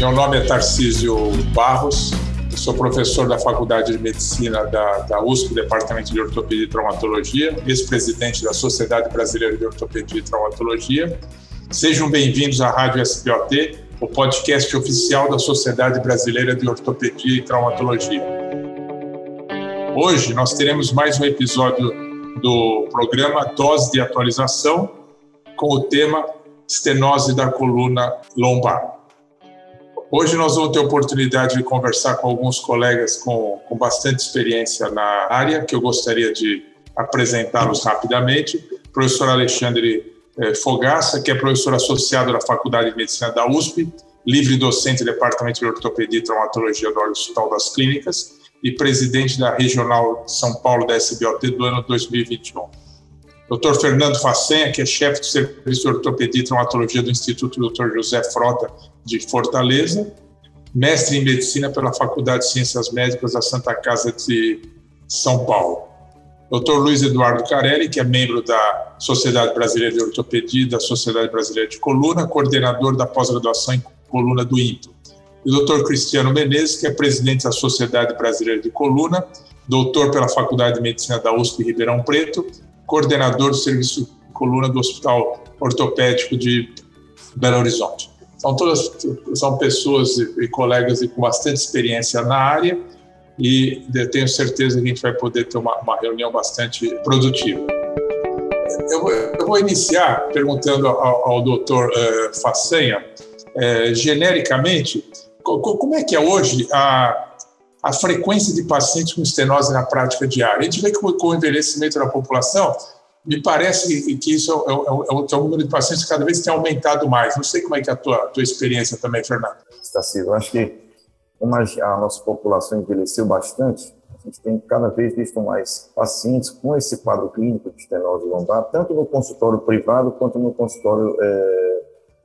Meu 0.00 0.12
nome 0.12 0.38
é 0.38 0.40
Tarcísio 0.40 1.30
Barros, 1.52 2.10
sou 2.56 2.72
professor 2.72 3.28
da 3.28 3.38
Faculdade 3.38 3.92
de 3.92 3.98
Medicina 3.98 4.64
da, 4.64 5.00
da 5.00 5.22
USP, 5.22 5.52
Departamento 5.52 6.10
de 6.10 6.18
Ortopedia 6.18 6.64
e 6.64 6.66
Traumatologia, 6.66 7.54
ex-presidente 7.66 8.42
da 8.42 8.54
Sociedade 8.54 9.12
Brasileira 9.12 9.58
de 9.58 9.66
Ortopedia 9.66 10.20
e 10.20 10.22
Traumatologia. 10.22 11.20
Sejam 11.70 12.08
bem-vindos 12.08 12.62
à 12.62 12.70
Rádio 12.70 13.04
SPOT, 13.04 13.78
o 14.00 14.06
podcast 14.08 14.74
oficial 14.74 15.30
da 15.30 15.38
Sociedade 15.38 16.00
Brasileira 16.00 16.54
de 16.54 16.66
Ortopedia 16.66 17.36
e 17.36 17.42
Traumatologia. 17.42 18.24
Hoje 19.94 20.32
nós 20.32 20.54
teremos 20.54 20.94
mais 20.94 21.20
um 21.20 21.26
episódio 21.26 21.92
do 22.40 22.88
programa 22.90 23.44
Dose 23.54 23.92
de 23.92 24.00
Atualização 24.00 24.90
com 25.56 25.74
o 25.74 25.80
tema 25.82 26.24
estenose 26.66 27.36
da 27.36 27.52
coluna 27.52 28.14
lombar. 28.34 28.99
Hoje 30.12 30.36
nós 30.36 30.56
vamos 30.56 30.72
ter 30.72 30.80
a 30.80 30.82
oportunidade 30.82 31.56
de 31.56 31.62
conversar 31.62 32.16
com 32.16 32.28
alguns 32.28 32.58
colegas 32.58 33.16
com, 33.16 33.60
com 33.68 33.76
bastante 33.78 34.18
experiência 34.18 34.90
na 34.90 35.28
área, 35.30 35.64
que 35.64 35.72
eu 35.72 35.80
gostaria 35.80 36.32
de 36.32 36.64
apresentá-los 36.96 37.84
rapidamente. 37.84 38.58
Professor 38.92 39.28
Alexandre 39.28 40.12
eh, 40.36 40.54
Fogaça, 40.56 41.22
que 41.22 41.30
é 41.30 41.34
professor 41.36 41.74
associado 41.74 42.32
da 42.32 42.40
Faculdade 42.40 42.90
de 42.90 42.96
Medicina 42.96 43.30
da 43.30 43.48
USP, 43.48 43.88
livre 44.26 44.56
docente 44.56 45.04
do 45.04 45.12
Departamento 45.12 45.60
de 45.60 45.66
Ortopedia 45.66 46.18
e 46.18 46.22
Traumatologia 46.22 46.92
do 46.92 47.00
Hospital 47.02 47.48
das 47.48 47.72
Clínicas 47.72 48.40
e 48.64 48.72
presidente 48.72 49.38
da 49.38 49.54
Regional 49.54 50.24
de 50.24 50.32
São 50.32 50.54
Paulo 50.56 50.88
da 50.88 50.96
SBOT 50.96 51.52
do 51.52 51.64
ano 51.64 51.84
2021. 51.86 52.79
Dr. 53.50 53.74
Fernando 53.80 54.16
Facenha, 54.20 54.70
que 54.70 54.80
é 54.80 54.86
chefe 54.86 55.20
do 55.20 55.26
Serviço 55.26 55.80
de 55.82 55.88
Ortopedia 55.88 56.40
e 56.40 56.44
Traumatologia 56.44 57.02
do 57.02 57.10
Instituto 57.10 57.58
Dr. 57.60 57.92
José 57.94 58.22
Frota 58.32 58.70
de 59.04 59.18
Fortaleza, 59.28 60.12
mestre 60.72 61.18
em 61.18 61.24
Medicina 61.24 61.68
pela 61.68 61.92
Faculdade 61.92 62.44
de 62.44 62.52
Ciências 62.52 62.92
Médicas 62.92 63.32
da 63.32 63.42
Santa 63.42 63.74
Casa 63.74 64.12
de 64.12 64.60
São 65.08 65.44
Paulo. 65.44 65.88
Dr. 66.48 66.74
Luiz 66.74 67.02
Eduardo 67.02 67.42
Carelli, 67.42 67.88
que 67.88 67.98
é 67.98 68.04
membro 68.04 68.40
da 68.40 68.94
Sociedade 69.00 69.52
Brasileira 69.52 69.96
de 69.96 70.02
Ortopedia 70.02 70.68
da 70.68 70.78
Sociedade 70.78 71.30
Brasileira 71.30 71.68
de 71.68 71.78
Coluna, 71.78 72.28
coordenador 72.28 72.96
da 72.96 73.06
pós-graduação 73.06 73.74
em 73.74 73.82
coluna 74.08 74.44
do 74.44 74.60
INTO. 74.60 74.94
E 75.44 75.52
o 75.52 75.64
Dr. 75.64 75.82
Cristiano 75.84 76.32
Menezes, 76.32 76.76
que 76.76 76.86
é 76.86 76.90
presidente 76.92 77.44
da 77.44 77.52
Sociedade 77.52 78.16
Brasileira 78.16 78.60
de 78.62 78.70
Coluna, 78.70 79.24
doutor 79.66 80.12
pela 80.12 80.28
Faculdade 80.28 80.76
de 80.76 80.82
Medicina 80.82 81.18
da 81.18 81.34
USP 81.34 81.64
Ribeirão 81.64 82.02
Preto 82.02 82.46
coordenador 82.90 83.50
do 83.50 83.56
serviço 83.56 84.18
coluna 84.34 84.68
do 84.68 84.80
Hospital 84.80 85.44
Ortopédico 85.60 86.36
de 86.36 86.68
Belo 87.36 87.58
Horizonte. 87.58 88.10
São 88.36 88.56
todas 88.56 88.90
são 89.34 89.56
pessoas 89.58 90.18
e, 90.18 90.44
e 90.44 90.48
colegas 90.48 91.00
com 91.06 91.20
bastante 91.20 91.58
experiência 91.58 92.20
na 92.22 92.36
área 92.36 92.76
e 93.38 93.86
tenho 94.10 94.26
certeza 94.26 94.80
que 94.80 94.84
a 94.84 94.88
gente 94.88 95.02
vai 95.02 95.12
poder 95.12 95.44
ter 95.44 95.56
uma, 95.56 95.78
uma 95.80 95.96
reunião 96.00 96.32
bastante 96.32 96.88
produtiva. 97.04 97.64
Eu 98.90 99.08
eu 99.38 99.46
vou 99.46 99.58
iniciar 99.58 100.28
perguntando 100.32 100.88
ao, 100.88 101.30
ao 101.30 101.42
doutor 101.42 101.90
uh, 101.90 102.40
Facenha, 102.40 103.04
uh, 103.54 103.94
genericamente, 103.94 105.04
como 105.42 105.94
é 105.94 106.02
que 106.02 106.16
é 106.16 106.20
hoje 106.20 106.66
a, 106.72 107.29
a 107.82 107.92
frequência 107.92 108.54
de 108.54 108.64
pacientes 108.64 109.14
com 109.14 109.22
estenose 109.22 109.72
na 109.72 109.84
prática 109.84 110.26
diária. 110.26 110.58
A 110.58 110.62
gente 110.62 110.80
vê 110.82 110.90
que 110.90 111.00
com 111.00 111.26
o 111.28 111.34
envelhecimento 111.34 111.98
da 111.98 112.06
população, 112.06 112.76
me 113.24 113.42
parece 113.42 114.16
que 114.16 114.34
isso 114.34 114.52
é, 114.52 114.72
é, 114.72 114.74
é, 114.74 115.26
é 115.32 115.36
um 115.36 115.44
número 115.44 115.62
de 115.62 115.68
pacientes 115.68 116.04
que 116.04 116.10
cada 116.10 116.24
vez 116.24 116.40
tem 116.40 116.52
aumentado 116.52 117.08
mais. 117.08 117.36
Não 117.36 117.44
sei 117.44 117.62
como 117.62 117.76
é 117.76 117.80
que 117.80 117.90
é 117.90 117.92
a 117.92 117.96
tua, 117.96 118.28
tua 118.28 118.42
experiência 118.42 118.96
também, 118.98 119.24
Fernando. 119.24 119.56
Está. 119.82 120.00
Eu 120.18 120.34
acho 120.34 120.50
que 120.50 120.90
como 121.38 121.54
a 121.54 121.96
nossa 121.96 122.22
população 122.22 122.80
envelheceu 122.80 123.24
bastante, 123.24 123.94
a 124.14 124.24
gente 124.24 124.40
tem 124.40 124.58
cada 124.58 124.88
vez 124.88 125.14
visto 125.16 125.40
mais 125.40 125.90
pacientes 125.94 126.50
com 126.50 126.76
esse 126.76 126.98
quadro 126.98 127.30
clínico 127.30 127.70
de 127.70 127.80
estenose 127.80 128.26
lombar, 128.26 128.64
tanto 128.64 128.92
no 128.92 129.06
consultório 129.06 129.58
privado 129.60 130.12
quanto 130.12 130.38
no 130.38 130.52
consultório, 130.52 131.16
é, 131.18 131.82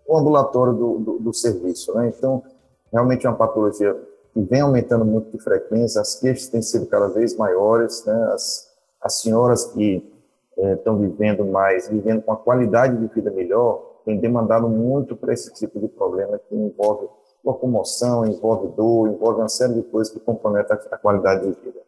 no 0.07 0.17
ambulatório 0.17 0.73
do, 0.73 0.99
do, 0.99 1.19
do 1.19 1.33
serviço. 1.33 1.93
Né? 1.93 2.13
Então, 2.16 2.43
realmente 2.91 3.25
é 3.25 3.29
uma 3.29 3.37
patologia 3.37 3.95
que 4.35 4.41
vem 4.41 4.59
aumentando 4.59 5.06
muito 5.06 5.31
de 5.31 5.41
frequência, 5.41 6.01
as 6.01 6.19
queixas 6.19 6.50
têm 6.50 6.62
sido 6.62 6.85
cada 6.88 7.07
vez 7.07 7.38
maiores, 7.38 8.03
né? 8.03 8.31
as, 8.34 8.69
as 9.01 9.22
senhoras 9.22 9.63
que 9.72 10.03
estão 10.57 10.97
é, 10.97 11.07
vivendo 11.07 11.46
mais, 11.46 11.88
vivendo 11.88 12.22
com 12.22 12.34
a 12.34 12.35
qualidade 12.35 12.97
de 12.97 13.13
vida 13.13 13.31
melhor, 13.31 14.01
têm 14.03 14.19
demandado 14.19 14.68
muito 14.68 15.16
para 15.16 15.34
esse 15.34 15.53
tipo 15.53 15.79
de 15.79 15.88
problema 15.88 16.38
que 16.38 16.53
envolve 16.53 17.07
locomoção, 17.46 18.25
envolve 18.25 18.68
dor, 18.75 19.07
envolve 19.07 19.40
uma 19.40 19.47
série 19.47 19.75
de 19.75 19.84
coisas 19.84 20.12
que 20.12 20.19
comprometem 20.19 20.78
a 20.91 20.97
qualidade 20.97 21.41
de 21.47 21.57
vida. 21.62 21.79